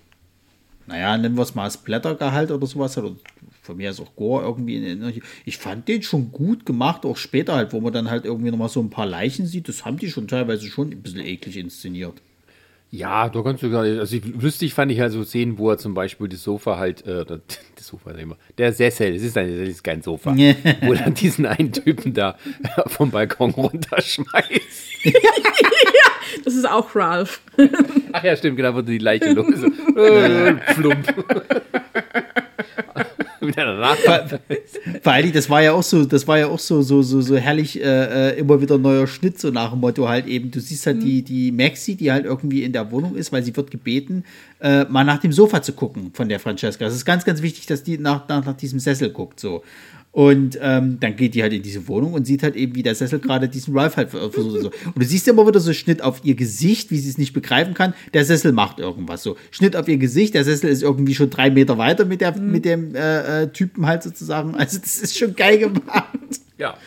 [0.85, 3.15] naja, nennen wir es mal Splattergehalt oder sowas, oder
[3.63, 4.75] von mir ist auch Gore irgendwie.
[4.75, 8.51] In, ich fand den schon gut gemacht, auch später halt, wo man dann halt irgendwie
[8.51, 9.67] nochmal so ein paar Leichen sieht.
[9.67, 12.21] Das haben die schon teilweise schon ein bisschen eklig inszeniert.
[12.91, 13.97] Ja, da kannst du gar nicht.
[13.97, 17.03] Also ich, lustig fand ich halt so Szenen, wo er zum Beispiel das Sofa halt,
[17.07, 17.39] äh, das
[17.75, 20.35] das Sofa mal, der Sessel, es ist, ein, es ist kein Sofa,
[20.81, 22.37] wo er dann diesen einen Typen da
[22.85, 25.07] vom Balkon runterschmeißt.
[26.53, 27.41] Das ist auch Ralph.
[28.11, 29.47] Ach ja, stimmt, genau, wurde die Leiche los.
[29.55, 29.69] So,
[30.75, 31.13] plump.
[35.01, 37.35] Vor allem, das war ja auch so, das war ja auch so, so, so, so
[37.37, 40.85] herrlich äh, äh, immer wieder neuer Schnitt, so nach dem Motto halt eben, du siehst
[40.85, 44.23] halt die, die Maxi, die halt irgendwie in der Wohnung ist, weil sie wird gebeten,
[44.61, 46.85] äh, mal nach dem Sofa zu gucken von der Francesca.
[46.85, 49.63] Es ist ganz, ganz wichtig, dass die nach, nach, nach diesem Sessel guckt, so.
[50.13, 52.93] Und ähm, dann geht die halt in diese Wohnung und sieht halt eben, wie der
[52.93, 54.61] Sessel gerade diesen Ralph halt ver- versucht.
[54.61, 54.67] So.
[54.67, 57.73] Und du siehst immer wieder so Schnitt auf ihr Gesicht, wie sie es nicht begreifen
[57.73, 57.95] kann.
[58.13, 59.37] Der Sessel macht irgendwas so.
[59.49, 62.63] Schnitt auf ihr Gesicht, der Sessel ist irgendwie schon drei Meter weiter mit, der, mit
[62.63, 64.53] dem äh, äh, Typen halt sozusagen.
[64.53, 66.09] Also das ist schon geil gemacht.
[66.59, 66.77] Ja.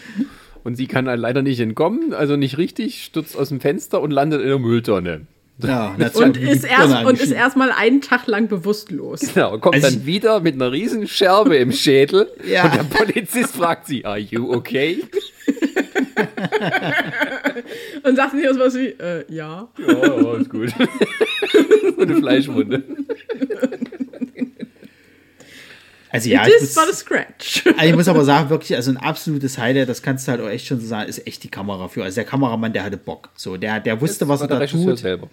[0.63, 4.13] Und sie kann halt leider nicht entkommen, also nicht richtig, stürzt aus dem Fenster und
[4.13, 5.27] landet in der Mülltonne.
[5.59, 9.21] Ja, und, Und ist, erst, und ist erstmal einen Tag lang bewusstlos.
[9.33, 12.65] Genau, kommt Also dann ich- wieder mit einer riesen Scherbe im Schädel Ja.
[12.65, 15.03] und der Polizist fragt sie, are you okay?
[18.03, 19.69] Und sagt nicht was wie, äh, ja.
[19.79, 20.71] Ja, ja, ist gut.
[21.97, 22.83] so eine Fleischwunde.
[26.11, 27.65] Also ja, ich This muss, war the scratch.
[27.67, 30.49] also ich muss aber sagen, wirklich, also ein absolutes Highlight, das kannst du halt auch
[30.49, 32.05] echt schon so sagen, ist echt die Kamera für.
[32.05, 33.29] Also der Kameramann, der hatte Bock.
[33.37, 34.99] So, der, der wusste, was er der da Regisseur tut.
[34.99, 35.29] selber.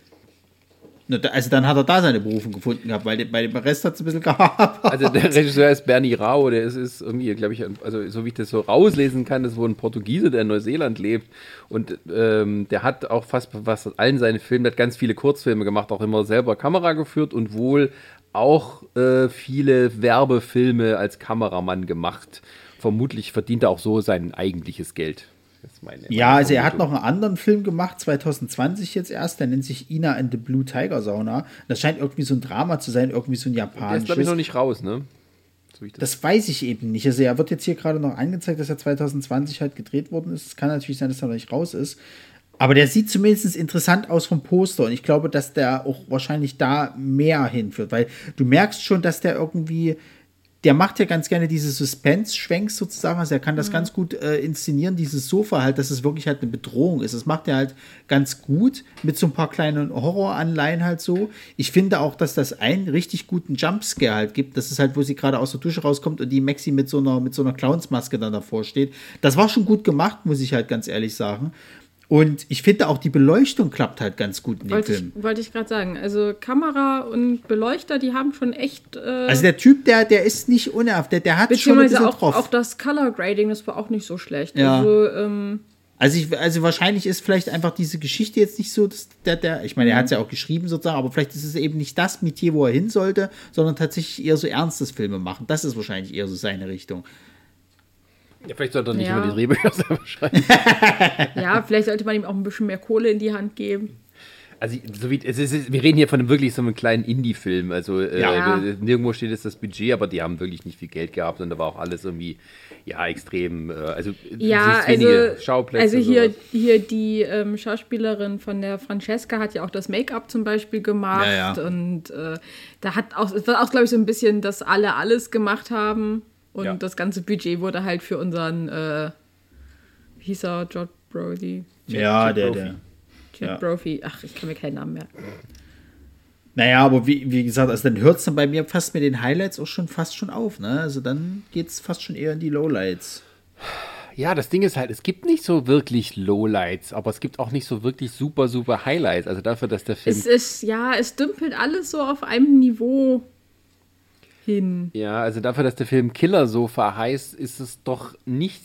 [1.09, 4.01] Also dann hat er da seine Berufung gefunden gehabt, weil bei dem Rest hat es
[4.01, 4.85] ein bisschen gehabt.
[4.85, 8.29] Also der Regisseur ist Bernie Rao, der ist, ist irgendwie, glaube ich, also so wie
[8.29, 11.27] ich das so rauslesen kann, das ist wohl ein Portugiese, der in Neuseeland lebt.
[11.67, 15.65] Und ähm, der hat auch fast was allen seinen Filmen, der hat ganz viele Kurzfilme
[15.65, 17.91] gemacht, auch immer selber Kamera geführt und wohl
[18.31, 22.41] auch äh, viele Werbefilme als Kameramann gemacht.
[22.79, 25.27] Vermutlich verdient er auch so sein eigentliches Geld.
[25.81, 29.47] Meine, Ja, meine also er hat noch einen anderen Film gemacht, 2020 jetzt erst, der
[29.47, 31.45] nennt sich Ina and the Blue Tiger Sauna.
[31.67, 34.07] Das scheint irgendwie so ein Drama zu sein, irgendwie so ein Der ist, glaube ich,
[34.07, 34.27] japanisches.
[34.27, 35.01] noch nicht raus, ne?
[35.79, 37.05] So das Das weiß ich eben nicht.
[37.05, 40.45] Also er wird jetzt hier gerade noch angezeigt, dass er 2020 halt gedreht worden ist.
[40.47, 41.99] Es kann natürlich sein, dass er noch nicht raus ist.
[42.59, 46.57] Aber der sieht zumindest interessant aus vom Poster und ich glaube, dass der auch wahrscheinlich
[46.57, 49.97] da mehr hinführt, weil du merkst schon, dass der irgendwie,
[50.63, 54.37] der macht ja ganz gerne diese Suspense-Schwenks sozusagen, also er kann das ganz gut äh,
[54.37, 57.13] inszenieren, dieses Sofa halt, dass es wirklich halt eine Bedrohung ist.
[57.13, 57.75] Das macht er halt
[58.07, 61.29] ganz gut mit so ein paar kleinen Horroranleihen halt so.
[61.57, 64.55] Ich finde auch, dass das einen richtig guten Jumpscare halt gibt.
[64.55, 66.99] Das ist halt, wo sie gerade aus der Dusche rauskommt und die Maxi mit so
[66.99, 68.93] einer, mit so einer Clownsmaske dann davor steht.
[69.19, 71.51] Das war schon gut gemacht, muss ich halt ganz ehrlich sagen.
[72.13, 75.13] Und ich finde auch die Beleuchtung klappt halt ganz gut in dem Wollte Film.
[75.15, 75.97] ich, wollte ich gerade sagen.
[75.97, 78.95] Also Kamera und Beleuchter, die haben schon echt.
[78.95, 82.05] Äh, Also der Typ, der, der ist nicht unerhaft, der, der hat schon ein bisschen
[82.05, 82.35] auch, drauf.
[82.35, 84.55] auch das Color Grading, das war auch nicht so schlecht.
[84.55, 84.77] Ja.
[84.77, 85.61] Also, ähm,
[85.97, 89.63] Also, ich, also wahrscheinlich ist vielleicht einfach diese Geschichte jetzt nicht so, dass der, der
[89.63, 91.97] ich meine, er hat es ja auch geschrieben sozusagen, aber vielleicht ist es eben nicht
[91.97, 95.47] das Metier, wo er hin sollte, sondern tatsächlich eher so ernstes Filme machen.
[95.47, 97.05] Das ist wahrscheinlich eher so seine Richtung.
[98.47, 99.17] Ja, vielleicht sollte er nicht Ja.
[99.17, 100.43] immer die Drehbücher selber schreiben.
[101.35, 103.97] ja, vielleicht sollte man ihm auch ein bisschen mehr Kohle in die Hand geben.
[104.59, 107.71] also so wie, es ist, wir reden hier von einem wirklich so einem kleinen Indie-Film.
[107.71, 108.57] Also äh, Ja.
[108.79, 111.57] nirgendwo steht jetzt das Budget, aber die haben wirklich nicht viel Geld gehabt und da
[111.57, 112.37] war auch alles irgendwie,
[112.85, 113.69] ja, extrem.
[113.69, 115.07] Äh, also Ja, also,
[115.41, 115.83] Schauplätze.
[115.83, 116.35] also hier, sowas.
[116.51, 121.25] hier die ähm, Schauspielerin von der Francesca hat ja auch das Make-up zum Beispiel gemacht.
[121.25, 121.65] Ja, ja.
[121.67, 122.37] Und äh,
[122.81, 125.71] da hat auch, es war auch, glaube ich, so ein bisschen, dass alle alles gemacht
[125.71, 126.21] haben.
[126.53, 126.73] Und Ja.
[126.75, 129.11] das ganze Budget wurde halt für unseren, äh,
[130.17, 131.65] wie hieß er, George Brody?
[131.87, 132.59] Ja, Jack der, Brophy.
[132.59, 132.75] der.
[133.39, 133.57] Jack Ja.
[133.57, 134.01] Brophy.
[134.05, 135.17] Ach, ich kann mir keinen Namen merken.
[136.55, 139.21] Naja, aber wie, wie gesagt, also dann hört es dann bei mir fast mit den
[139.23, 140.79] Highlights auch schon fast schon auf, ne?
[140.81, 143.23] Also dann geht es fast schon eher in die Lowlights.
[144.15, 147.51] Ja, das Ding ist halt, es gibt nicht so wirklich Lowlights, aber es gibt auch
[147.51, 149.25] nicht so wirklich super, super Highlights.
[149.27, 150.15] Also dafür, dass der Film.
[150.15, 153.23] Es ist, ja, es dümpelt alles so auf einem Niveau
[154.45, 154.91] hin.
[154.93, 158.61] Ja, also dafür, dass der Film Killer Sofa heißt, ist es doch nicht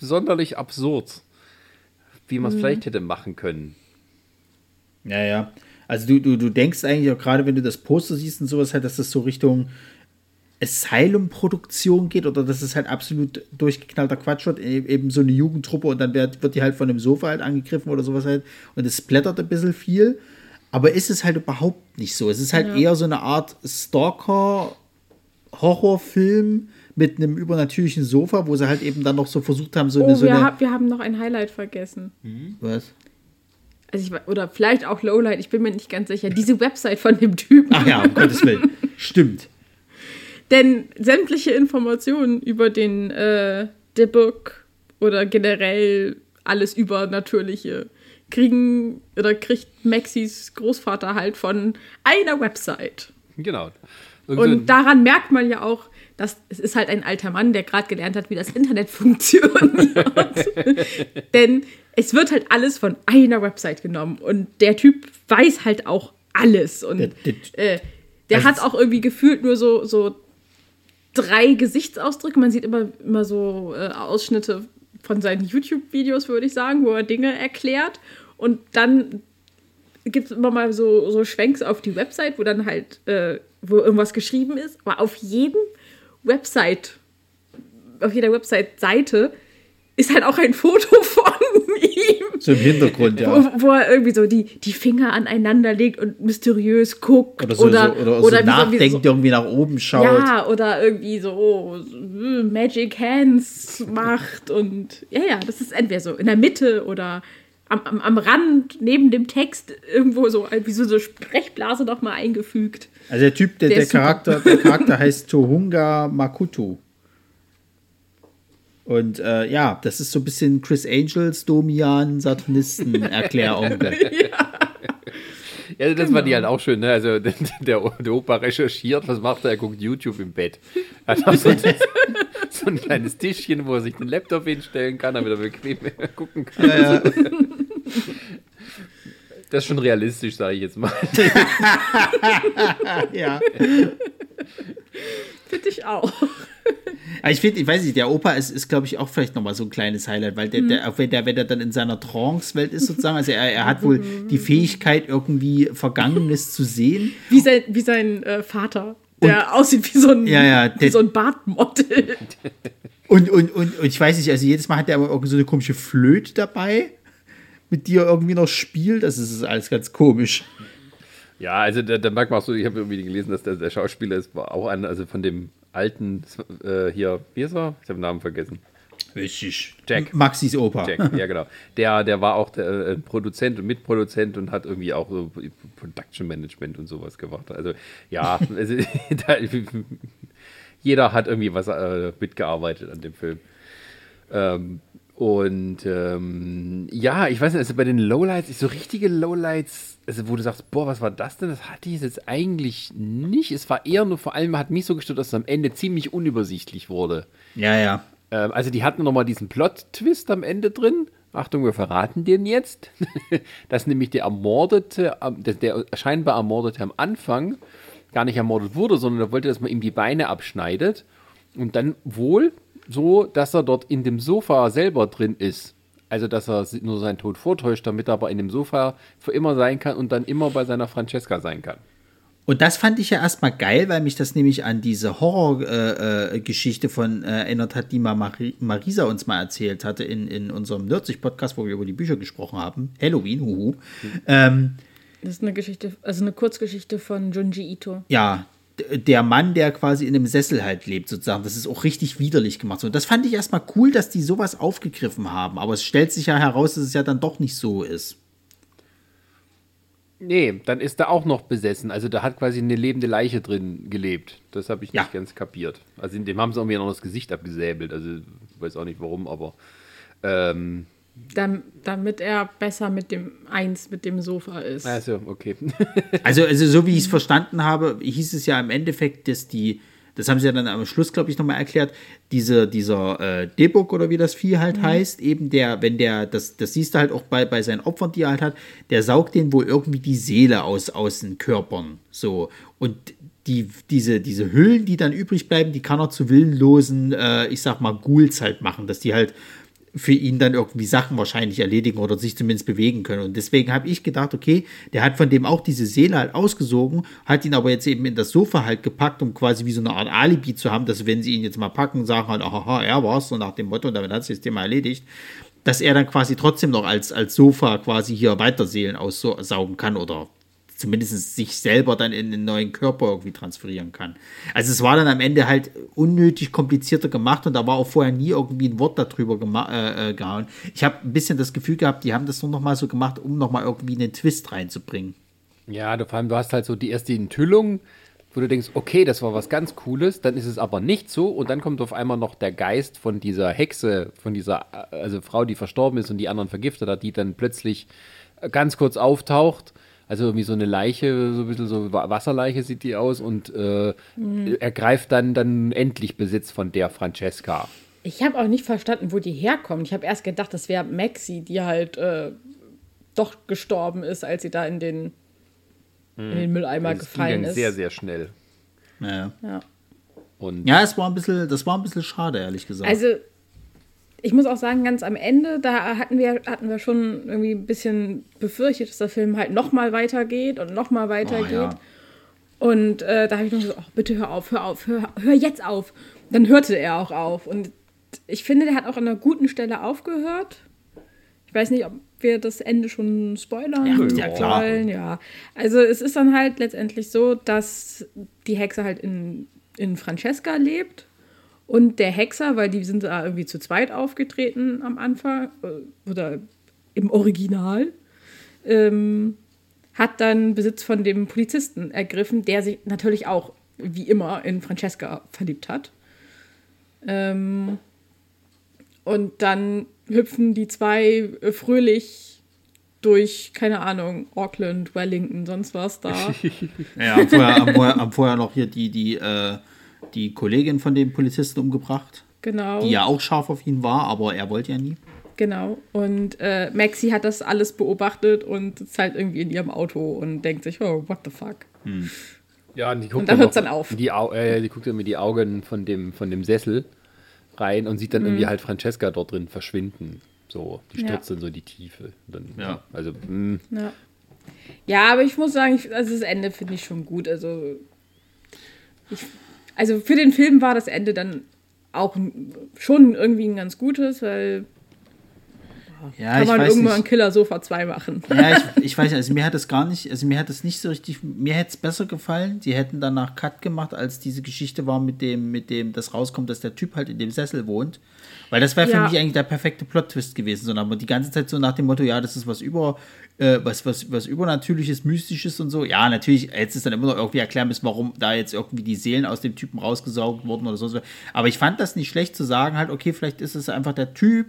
[0.00, 1.22] sonderlich absurd,
[2.28, 2.42] wie Mhm.
[2.42, 3.74] man es vielleicht hätte machen können.
[5.04, 5.52] Ja, ja.
[5.86, 8.72] Also du, du, du denkst eigentlich auch gerade, wenn du das Poster siehst und sowas
[8.72, 9.68] halt, dass das so Richtung
[10.62, 15.88] Asylum-Produktion geht oder dass es halt absolut durchgeknallter Quatsch wird, e- eben so eine Jugendtruppe
[15.88, 18.86] und dann wird, wird die halt von dem Sofa halt angegriffen oder sowas halt und
[18.86, 20.18] es splattert ein bisschen viel.
[20.70, 22.30] Aber ist es halt überhaupt nicht so.
[22.30, 22.76] Es ist halt Ja.
[22.76, 23.56] eher so eine Art
[25.54, 30.02] Stalker-Horrorfilm mit einem übernatürlichen Sofa, wo sie halt eben dann noch so versucht haben, so
[30.02, 32.12] eine, Oh, so wir, eine hab, wir haben noch ein Highlight vergessen.
[32.60, 32.92] was?
[33.92, 36.30] Also ich, oder vielleicht auch Lowlight, ich bin mir nicht ganz sicher.
[36.30, 37.70] Diese Website von dem Typen.
[37.72, 38.70] Ach ja, um Gottes Willen.
[38.96, 39.48] Stimmt.
[40.50, 44.66] Denn sämtliche Informationen über den äh, The Book
[45.00, 47.86] oder generell alles Übernatürliche
[48.30, 53.12] kriegen oder kriegt Maxis Großvater halt von einer Website.
[53.36, 53.70] Genau.
[54.26, 57.88] Und daran merkt man ja auch, dass es ist halt ein alter Mann, der gerade
[57.88, 60.46] gelernt hat, wie das Internet funktioniert.
[61.34, 61.64] Denn
[61.96, 66.82] es wird halt alles von einer Website genommen und der Typ weiß halt auch alles
[66.84, 67.08] und Der-
[67.56, 67.78] der- äh,
[68.30, 70.16] der Also hat auch irgendwie gefühlt nur so so
[71.12, 72.38] drei Gesichtsausdrücke.
[72.40, 74.64] Man sieht immer immer so äh, Ausschnitte
[75.02, 78.00] von seinen YouTube-Videos, würde ich sagen, wo er Dinge erklärt
[78.38, 79.22] und dann
[80.06, 83.78] gibt es immer mal so, so Schwenks auf die Website, wo dann halt, äh, wo
[83.78, 84.78] irgendwas geschrieben ist.
[84.84, 85.60] Aber auf jedem
[86.22, 86.98] Website,
[88.00, 89.32] auf jeder Website-Seite
[89.96, 91.24] ist halt auch ein Foto von
[91.80, 92.40] ihm.
[92.40, 93.30] So im Hintergrund, ja.
[93.30, 97.44] Wo, wo er irgendwie so die, die Finger aneinander legt und mysteriös guckt.
[97.44, 100.02] Oder so, oder, so, oder, oder so wie so- irgendwie nach oben schaut.
[100.04, 104.50] Ja, oder irgendwie so äh, Magic Hands macht.
[104.50, 107.22] Und ja, ja, das ist entweder so in der Mitte oder
[107.68, 112.12] am, am, am Rand, neben dem Text, irgendwo so, wie so eine Sprechblase noch mal
[112.12, 112.88] eingefügt.
[113.08, 113.86] Also der Typ, der, Der der.
[113.86, 116.78] Charakter, der Charakter heißt Tohunga Makuto.
[118.84, 123.94] Und äh, ja, das ist so ein bisschen Chris Angels, Domian, Satanisten Erkläronkel.
[125.78, 126.26] Ja, das war Genau.
[126.26, 126.92] die halt auch schön, ne?
[126.92, 129.52] Also der, der, Opa recherchiert, was macht er?
[129.52, 130.58] Er guckt YouTube im Bett.
[131.06, 131.34] Hat auch
[132.54, 135.78] so, ein- kleines Tischchen, wo er sich den Laptop hinstellen kann, damit er bequem
[136.16, 136.68] gucken kann.
[136.68, 137.02] ja.
[139.50, 140.90] Das ist schon realistisch, sage ich jetzt mal.
[143.12, 143.38] ja.
[145.48, 146.10] Finde ich auch.
[147.22, 149.54] Aber ich finde, ich weiß nicht, der Opa ist, ist glaube ich, auch vielleicht nochmal
[149.54, 152.00] so ein kleines Highlight, weil der, der, auch wenn der, wenn der dann in seiner
[152.00, 157.12] Trance-Welt ist, sozusagen, also er, er hat wohl die Fähigkeit, irgendwie Vergangenes zu sehen.
[157.30, 160.98] Wie sein, wie sein äh, Vater, der aussieht wie so ein, Ja, ja, wie so
[160.98, 162.16] ein Bartmodel.
[163.08, 165.36] Und, und, und, und ich weiß nicht, also jedes Mal hat er aber irgendwie so
[165.36, 166.90] eine komische Flöte dabei,
[167.70, 169.02] mit die er irgendwie noch spielt.
[169.02, 170.44] Das ist alles ganz komisch.
[171.38, 173.70] Ja, also da, da merkt man auch so, ich habe irgendwie gelesen, dass der, der
[173.70, 176.22] Schauspieler ist war auch an, also von dem alten
[176.62, 177.74] äh, hier, wie ist er?
[177.82, 178.60] Ich habe den Namen vergessen.
[179.14, 179.74] Richtig.
[179.88, 180.14] Jack.
[180.14, 180.86] Maxis Opa.
[180.88, 181.46] Jack, ja genau.
[181.76, 185.30] Der, der war auch der äh, Produzent und Mitproduzent und hat irgendwie auch so
[185.76, 187.50] Production Management und sowas gemacht.
[187.50, 187.72] Also
[188.10, 188.76] ja, also,
[189.26, 189.36] da,
[190.82, 193.38] jeder hat irgendwie was äh, mitgearbeitet an dem Film.
[194.32, 194.80] Ähm,
[195.14, 200.34] und ähm, ja, ich weiß nicht, also bei den Lowlights, so richtige Lowlights, also wo
[200.34, 201.50] du sagst, boah, was war das denn?
[201.50, 203.52] Das hatte ich jetzt eigentlich nicht.
[203.52, 206.12] Es war eher nur, vor allem hat mich so gestört, dass es am Ende ziemlich
[206.12, 207.26] unübersichtlich wurde.
[207.54, 208.04] Ja, ja.
[208.30, 211.08] Ähm, also die hatten nochmal diesen Plot-Twist am Ende drin.
[211.32, 212.90] Achtung, wir verraten den jetzt.
[213.68, 217.56] dass nämlich der Ermordete, der scheinbar Ermordete am Anfang
[218.12, 221.04] gar nicht ermordet wurde, sondern er wollte, dass man ihm die Beine abschneidet.
[221.56, 222.52] Und dann wohl
[222.88, 225.74] so, dass er dort in dem Sofa selber drin ist.
[226.08, 229.56] Also, dass er nur seinen Tod vortäuscht, damit er aber in dem Sofa für immer
[229.56, 231.78] sein kann und dann immer bei seiner Francesca sein kann.
[232.46, 236.40] Und das fand ich ja erstmal geil, weil mich das nämlich an diese Horrorgeschichte äh,
[236.40, 240.50] Geschichte von äh, erinnert hat, die mal Mari Marisa uns mal erzählt hatte in, in
[240.50, 242.90] unserem Nerdsich-Podcast, wo wir über die Bücher gesprochen haben.
[243.00, 243.74] Halloween, huhu.
[244.26, 244.74] Ähm,
[245.22, 248.02] Das ist eine Geschichte, also eine Kurzgeschichte von Junji Ito.
[248.08, 248.46] Ja,
[248.90, 251.44] der Mann, der quasi in einem Sessel halt lebt, sozusagen.
[251.44, 252.80] Das ist auch richtig widerlich gemacht.
[252.80, 255.58] So, das fand ich erstmal cool, dass die sowas aufgegriffen haben.
[255.58, 258.18] Aber es stellt sich ja heraus, dass es ja dann doch nicht so ist.
[260.20, 261.90] Nee, dann ist er auch noch besessen.
[261.90, 264.40] Also da hat quasi eine lebende Leiche drin gelebt.
[264.52, 265.08] Das habe ich nicht Ja.
[265.12, 265.80] ganz kapiert.
[265.98, 267.92] Also in dem haben sie irgendwie noch das Gesicht abgesäbelt.
[267.92, 268.22] Also ich
[268.60, 269.54] weiß auch nicht warum, aber
[270.22, 270.86] ähm,
[271.34, 274.84] Dam, damit er besser mit dem Eins, mit dem Sofa ist.
[274.86, 275.54] also okay.
[276.24, 279.80] Also, also so wie ich es verstanden habe, hieß es ja im Endeffekt, dass die,
[280.14, 281.92] das haben sie ja dann am Schluss, glaube ich, nochmal erklärt,
[282.32, 286.56] diese, dieser äh, Debuk oder wie das Vieh halt heißt, eben der, wenn der, das,
[286.56, 288.54] das siehst du halt auch bei, bei seinen Opfern, die er halt hat,
[288.90, 291.98] der saugt denen wohl irgendwie die Seele aus, aus den Körpern.
[292.10, 292.50] So.
[292.78, 292.96] Und
[293.46, 297.60] die, diese, diese Hüllen, die dann übrig bleiben, die kann er zu willenlosen, äh, ich
[297.60, 299.34] sag mal, Ghouls halt machen, dass die halt
[299.96, 303.22] für ihn dann irgendwie Sachen wahrscheinlich erledigen oder sich zumindest bewegen können.
[303.22, 307.06] Und deswegen habe ich gedacht, okay, der hat von dem auch diese Seele halt ausgesogen,
[307.24, 309.90] hat ihn aber jetzt eben in das Sofa halt gepackt, um quasi wie so eine
[309.90, 313.02] Art Alibi zu haben, dass wenn sie ihn jetzt mal packen, sagen halt, aha, er
[313.04, 315.04] war's, so nach dem Motto, und damit hat sich das Thema erledigt,
[315.62, 319.96] dass er dann quasi trotzdem noch als, als Sofa quasi hier weiter Seelen aussaugen kann
[319.96, 320.28] oder
[320.84, 324.16] zumindest sich selber dann in einen neuen Körper irgendwie transferieren kann.
[324.52, 328.12] Also es war dann am Ende halt unnötig komplizierter gemacht und da war auch vorher
[328.12, 329.38] nie irgendwie ein Wort darüber
[329.70, 330.46] äh, äh, gehauen.
[330.74, 333.18] Ich habe ein bisschen das Gefühl gehabt, die haben das nur noch mal so gemacht,
[333.18, 335.14] um noch mal irgendwie einen Twist reinzubringen.
[335.66, 337.80] ja, du, vor allem, du hast halt so die erste Enthüllung,
[338.34, 341.28] wo du denkst, okay, das war was ganz Cooles, dann ist es aber nicht so
[341.28, 345.22] und dann kommt auf einmal noch der Geist von dieser Hexe, von dieser äh, also
[345.22, 347.86] Frau, die verstorben ist und die anderen vergiftet hat, die dann plötzlich
[348.50, 349.72] ganz kurz auftaucht.
[350.08, 353.54] Also irgendwie so eine Leiche, so ein bisschen so Wa- Wasserleiche sieht die aus und
[353.54, 353.94] äh,
[354.60, 357.68] ergreift dann, dann endlich Besitz von der Francesca.
[358.02, 359.86] Ich habe auch nicht verstanden, wo die herkommt.
[359.86, 362.32] Ich habe erst gedacht, das wäre Maxi, die halt äh,
[363.14, 365.12] doch gestorben ist, als sie da in den,
[366.18, 367.54] in den Mülleimer Also es ging gefallen dann ist.
[367.54, 368.28] sehr, sehr schnell.
[369.00, 369.60] Ja, Ja.
[370.38, 372.90] Und ja es war ein bisschen, das war ein bisschen schade, ehrlich gesagt.
[372.90, 373.06] Also,
[374.24, 377.66] ich muss auch sagen, ganz am Ende, da hatten wir, hatten wir schon irgendwie ein
[377.66, 381.50] bisschen befürchtet, dass der Film halt nochmal weitergeht und nochmal weitergeht.
[381.52, 381.78] Oh, ja.
[382.58, 385.34] Und äh, da habe ich nur so, oh, bitte hör auf, hör auf, hör, hör
[385.34, 385.92] jetzt auf.
[386.30, 387.46] Dann hörte er auch auf.
[387.46, 387.70] Und
[388.26, 390.56] ich finde, der hat auch an einer guten Stelle aufgehört.
[391.46, 394.62] Ich weiß nicht, ob wir das Ende schon spoilern Ja, ja, klar.
[394.62, 394.88] wollen.
[394.88, 395.18] Ja,
[395.54, 398.06] also es ist dann halt letztendlich so, dass
[398.46, 401.06] die Hexe halt in, in Francesca lebt.
[401.66, 406.38] Und der Hexer, weil die sind da irgendwie zu zweit aufgetreten am Anfang, äh, oder
[406.94, 407.92] im Original,
[408.64, 409.36] ähm,
[409.94, 415.22] hat dann Besitz von dem Polizisten ergriffen, der sich natürlich auch wie immer in Francesca
[415.30, 415.90] verliebt hat.
[417.06, 417.78] Ähm,
[419.04, 422.42] und dann hüpfen die zwei äh, fröhlich
[423.00, 426.10] durch, keine Ahnung, Auckland, Wellington, sonst was da.
[426.96, 429.58] ja, haben vorher, haben vorher, haben vorher noch hier die, die, äh,
[430.14, 432.80] die Kollegin von dem Polizisten umgebracht, Genau.
[432.82, 434.96] die ja auch scharf auf ihn war, aber er wollte ja nie.
[435.36, 435.78] Genau.
[435.92, 440.42] Und äh, Maxi hat das alles beobachtet und ist halt irgendwie in ihrem Auto und
[440.42, 441.56] denkt sich, oh, what the fuck.
[442.76, 443.94] Ja, und die guckt Und da hört's noch dann auf.
[443.96, 446.84] Die, Au äh, die guckt dann mit die Augen von dem, von dem Sessel
[447.56, 450.20] rein und sieht dann irgendwie halt Francesca dort drin verschwinden.
[450.48, 451.08] So, die Ja.
[451.08, 452.12] stürzt dann so in die Tiefe.
[452.28, 452.82] Dann, Ja.
[452.92, 453.92] Also, mh, Ja.
[454.86, 457.26] Ja, aber ich muss sagen, ich, also das Ende finde ich schon gut.
[457.28, 457.76] Also,
[459.10, 459.20] ich,
[459.76, 461.42] also für den Film war das Ende dann
[461.92, 462.16] auch
[462.78, 464.66] schon irgendwie ein ganz gutes, weil
[466.18, 467.08] Ja, kann ich man weiß irgendwann nicht.
[467.08, 468.22] Killer Sofa 2 machen.
[468.28, 470.64] Ja, ich, ich weiß nicht, also mir hat es gar nicht, also mir hat es
[470.64, 472.60] nicht so richtig, mir hätte es besser gefallen.
[472.60, 476.50] Die hätten danach Cut gemacht, als diese Geschichte war mit dem, mit dem, das rauskommt,
[476.50, 478.00] dass der Typ halt in dem Sessel wohnt.
[478.50, 479.08] Weil das wäre für Ja.
[479.08, 482.02] mich eigentlich der perfekte Plot-Twist gewesen, sondern aber die ganze Zeit so nach dem Motto,
[482.02, 482.96] ja, das ist was über,
[483.38, 485.84] äh, was, was, was Übernatürliches, Mystisches und so.
[485.84, 488.96] Ja, natürlich, jetzt ist dann immer noch irgendwie erklären müssen, warum da jetzt irgendwie die
[488.96, 491.00] Seelen aus dem Typen rausgesaugt wurden oder so.
[491.32, 494.14] Aber ich fand das nicht schlecht zu sagen, halt, okay, vielleicht ist es einfach der
[494.14, 494.46] Typ,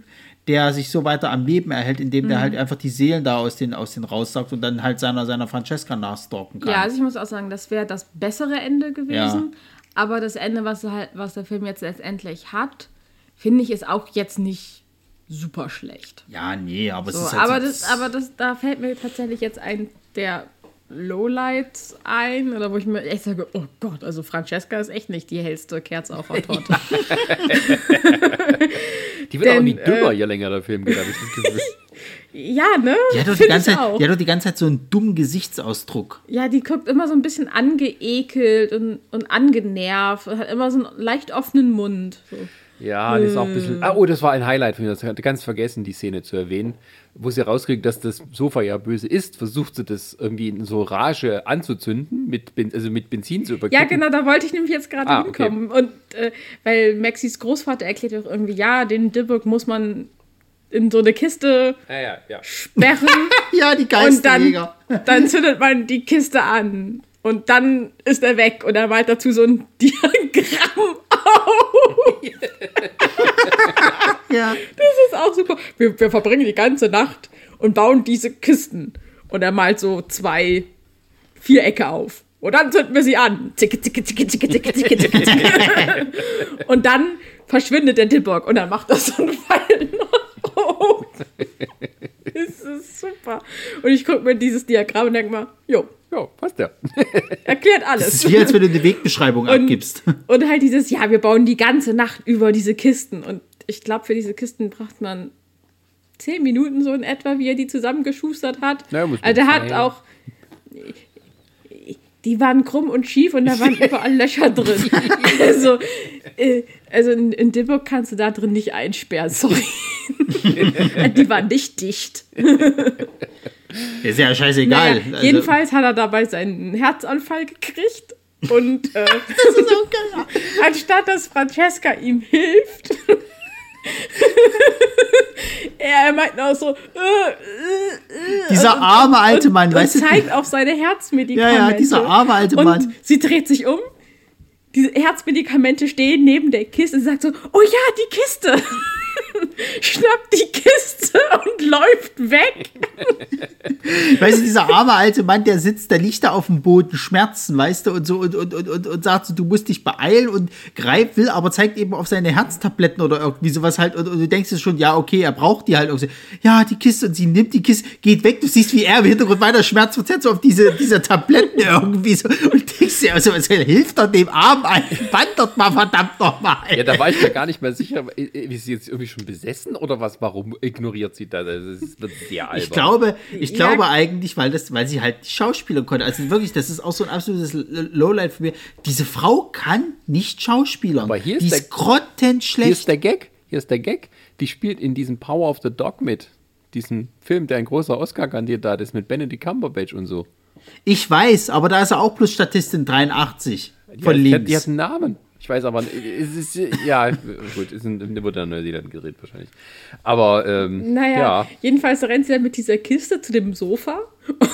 [0.48, 2.28] der sich so weiter am Leben erhält, indem Mhm.
[2.28, 5.26] der halt einfach die Seelen da aus den, aus den raussaugt und dann halt seiner,
[5.26, 6.70] seiner Francesca nachstalken kann.
[6.70, 9.54] Ja, also ich muss auch sagen, das wäre das bessere Ende gewesen.
[9.94, 12.88] Aber das Ende, was, halt, was der Film jetzt letztendlich hat,
[13.34, 14.84] finde ich, ist auch jetzt nicht
[15.28, 16.24] super schlecht.
[16.28, 18.94] Ja, nee, aber es So, ist halt aber so, das, aber das, da fällt mir
[19.00, 20.46] tatsächlich jetzt ein der
[20.88, 25.30] Lowlights ein, oder wo ich mir echt sage, oh Gott, also Francesca ist echt nicht
[25.30, 26.62] die hellste Kerze auf der Torte.
[29.32, 31.34] die wird auch Denn, nie dümmer, äh, je länger der Film geht, habe ich das
[31.34, 31.60] Gefühl.
[32.32, 32.96] ja, ne?
[33.12, 33.98] die hat, doch die, ganze Zeit, auch.
[33.98, 36.22] die hat doch die ganze Zeit so einen dummen Gesichtsausdruck.
[36.28, 40.86] Ja, die guckt immer so ein bisschen angeekelt und, und angenervt und hat immer so
[40.86, 42.20] einen leicht offenen Mund.
[42.30, 42.36] So.
[42.78, 43.82] Ja, das ist auch ein bisschen.
[43.82, 44.90] Ah, oh, das war ein Highlight von mir.
[44.90, 46.74] Das hatte ganz vergessen, die Szene zu erwähnen.
[47.14, 50.82] Wo sie rauskriegt, dass das Sofa ja böse ist, versucht sie das irgendwie in so
[50.82, 53.82] Rage anzuzünden, mit, also mit Benzin zu überkippen.
[53.82, 55.44] Ja, genau, da wollte ich nämlich jetzt gerade Ah, okay.
[55.44, 55.70] hinkommen.
[55.70, 56.30] Und äh,
[56.64, 60.08] weil Maxis Großvater erklärt auch irgendwie, ja, den Dibburg muss man
[60.68, 62.38] in so eine Kiste Ja, ja, ja.
[62.42, 63.08] sperren
[63.52, 64.74] Ja, die und dann, Geisterjäger.
[65.06, 67.02] dann zündet man die Kiste an.
[67.22, 70.96] Und dann ist er weg und er malt dazu so ein Diagramm.
[74.30, 74.56] Ja.
[74.76, 75.56] Das ist auch super.
[75.78, 78.92] Wir, wir verbringen die ganze Nacht und bauen diese Kisten.
[79.28, 80.64] Und er malt so zwei
[81.40, 82.24] Vierecke auf.
[82.40, 83.52] Und dann zünden wir sie an.
[83.56, 86.06] Zicke, zicke, zicke, zicke, zicke, zicke, zicke, zicke.
[86.66, 91.06] Und dann verschwindet der Dibburg und dann macht das so einen Pfeil nach oben.
[92.24, 93.40] Das ist super.
[93.82, 96.70] Und ich gucke mir dieses Diagramm und denke mal, jo, Ja, passt ja.
[97.44, 98.14] erklärt Das alles.
[98.14, 100.02] ist wie, als wenn du eine Wegbeschreibung abgibst.
[100.26, 103.22] Und halt dieses, ja, wir bauen die ganze Nacht über diese Kisten.
[103.22, 105.30] Und ich glaube, für diese Kisten braucht man
[106.16, 108.84] zehn Minuten so in etwa, wie er die zusammengeschustert hat.
[108.90, 110.02] Na, muss man also der hat auch.
[112.24, 114.90] Die waren krumm und schief und da waren überall Löcher drin.
[115.38, 115.78] Also,
[116.38, 119.62] äh, also in, in Dibburg kannst du da drin nicht einsperren, sorry.
[120.08, 122.24] die waren nicht dicht.
[124.02, 124.96] Ist ja scheißegal.
[124.96, 128.14] Naja, Also, jedenfalls hat er dabei seinen Herzanfall gekriegt
[128.50, 129.06] und äh,
[130.64, 132.94] anstatt dass Francesca ihm hilft,
[135.78, 140.00] er meint auch so, äh, äh, äh, dieser arme alte Mann, und weißt du?
[140.00, 141.56] zeigt auf seine Herzmedikamente.
[141.58, 142.94] Ja, ja, dieser arme alte und Mann.
[143.02, 143.80] sie dreht sich um.
[144.74, 148.56] Diese Herzmedikamente stehen neben der Kiste und sagt so, oh ja, die Kiste.
[149.80, 152.70] Schnappt die Kiste und läuft weg.
[154.20, 157.56] Weißt du, dieser arme alte Mann, der sitzt, der liegt da auf dem Boden, Schmerzen,
[157.56, 160.28] weißt du, und so und, und, und, und, und sagt so, du musst dich beeilen
[160.28, 164.18] und greift, will, aber zeigt eben auf seine Herztabletten oder irgendwie sowas halt und, und
[164.18, 166.08] du denkst dir schon, ja, okay, er braucht die halt irgendwie.
[166.42, 169.04] Ja, die Kiste und sie nimmt die Kiste, geht weg, du siehst, wie er im
[169.04, 173.46] Hintergrund weiter schmerzverzerrt so auf diese, diese Tabletten irgendwie so und denkst dir, also, was
[173.46, 176.56] hilft er dem armen alten Mann dort mal verdammt nochmal.
[176.76, 179.06] Ja, da war ich mir gar nicht mehr sicher, äh, äh, ist sie jetzt irgendwie
[179.06, 180.20] schon besessen oder was?
[180.20, 181.46] Warum ignoriert sie das?
[181.46, 182.62] Also, Es wird sehr albern.
[182.64, 183.56] Ich glaube, ich Ja.
[183.56, 186.04] glaube eigentlich, weil das, weil sie halt die Schauspieler konnte.
[186.04, 188.54] Also wirklich, das ist auch so ein absolutes Lowlight für mich.
[188.84, 191.04] Diese Frau kann nicht Schauspielern.
[191.04, 192.66] Aber hier ist die der- ist grottenschlecht.
[192.66, 193.30] Hier ist der Gag.
[193.48, 194.08] Hier ist der Gag.
[194.40, 196.28] Die spielt in diesem Power of the Dog mit.
[196.74, 200.26] Diesen Film, der ein großer Oscar-Kandidat ist mit Benedict Cumberbatch und so.
[200.84, 204.44] ich weiß, aber da ist er auch plus Statistin 83 Die von hat, links.
[204.50, 205.16] Die hat einen Namen.
[205.46, 207.08] Ich weiß aber, es ist, ja,
[207.54, 209.48] gut, ist in, wurde in Neuseeland gedreht wahrscheinlich.
[210.02, 211.48] Aber, ähm, Naja, ja.
[211.62, 214.38] jedenfalls rennt sie dann mit dieser Kiste zu dem Sofa und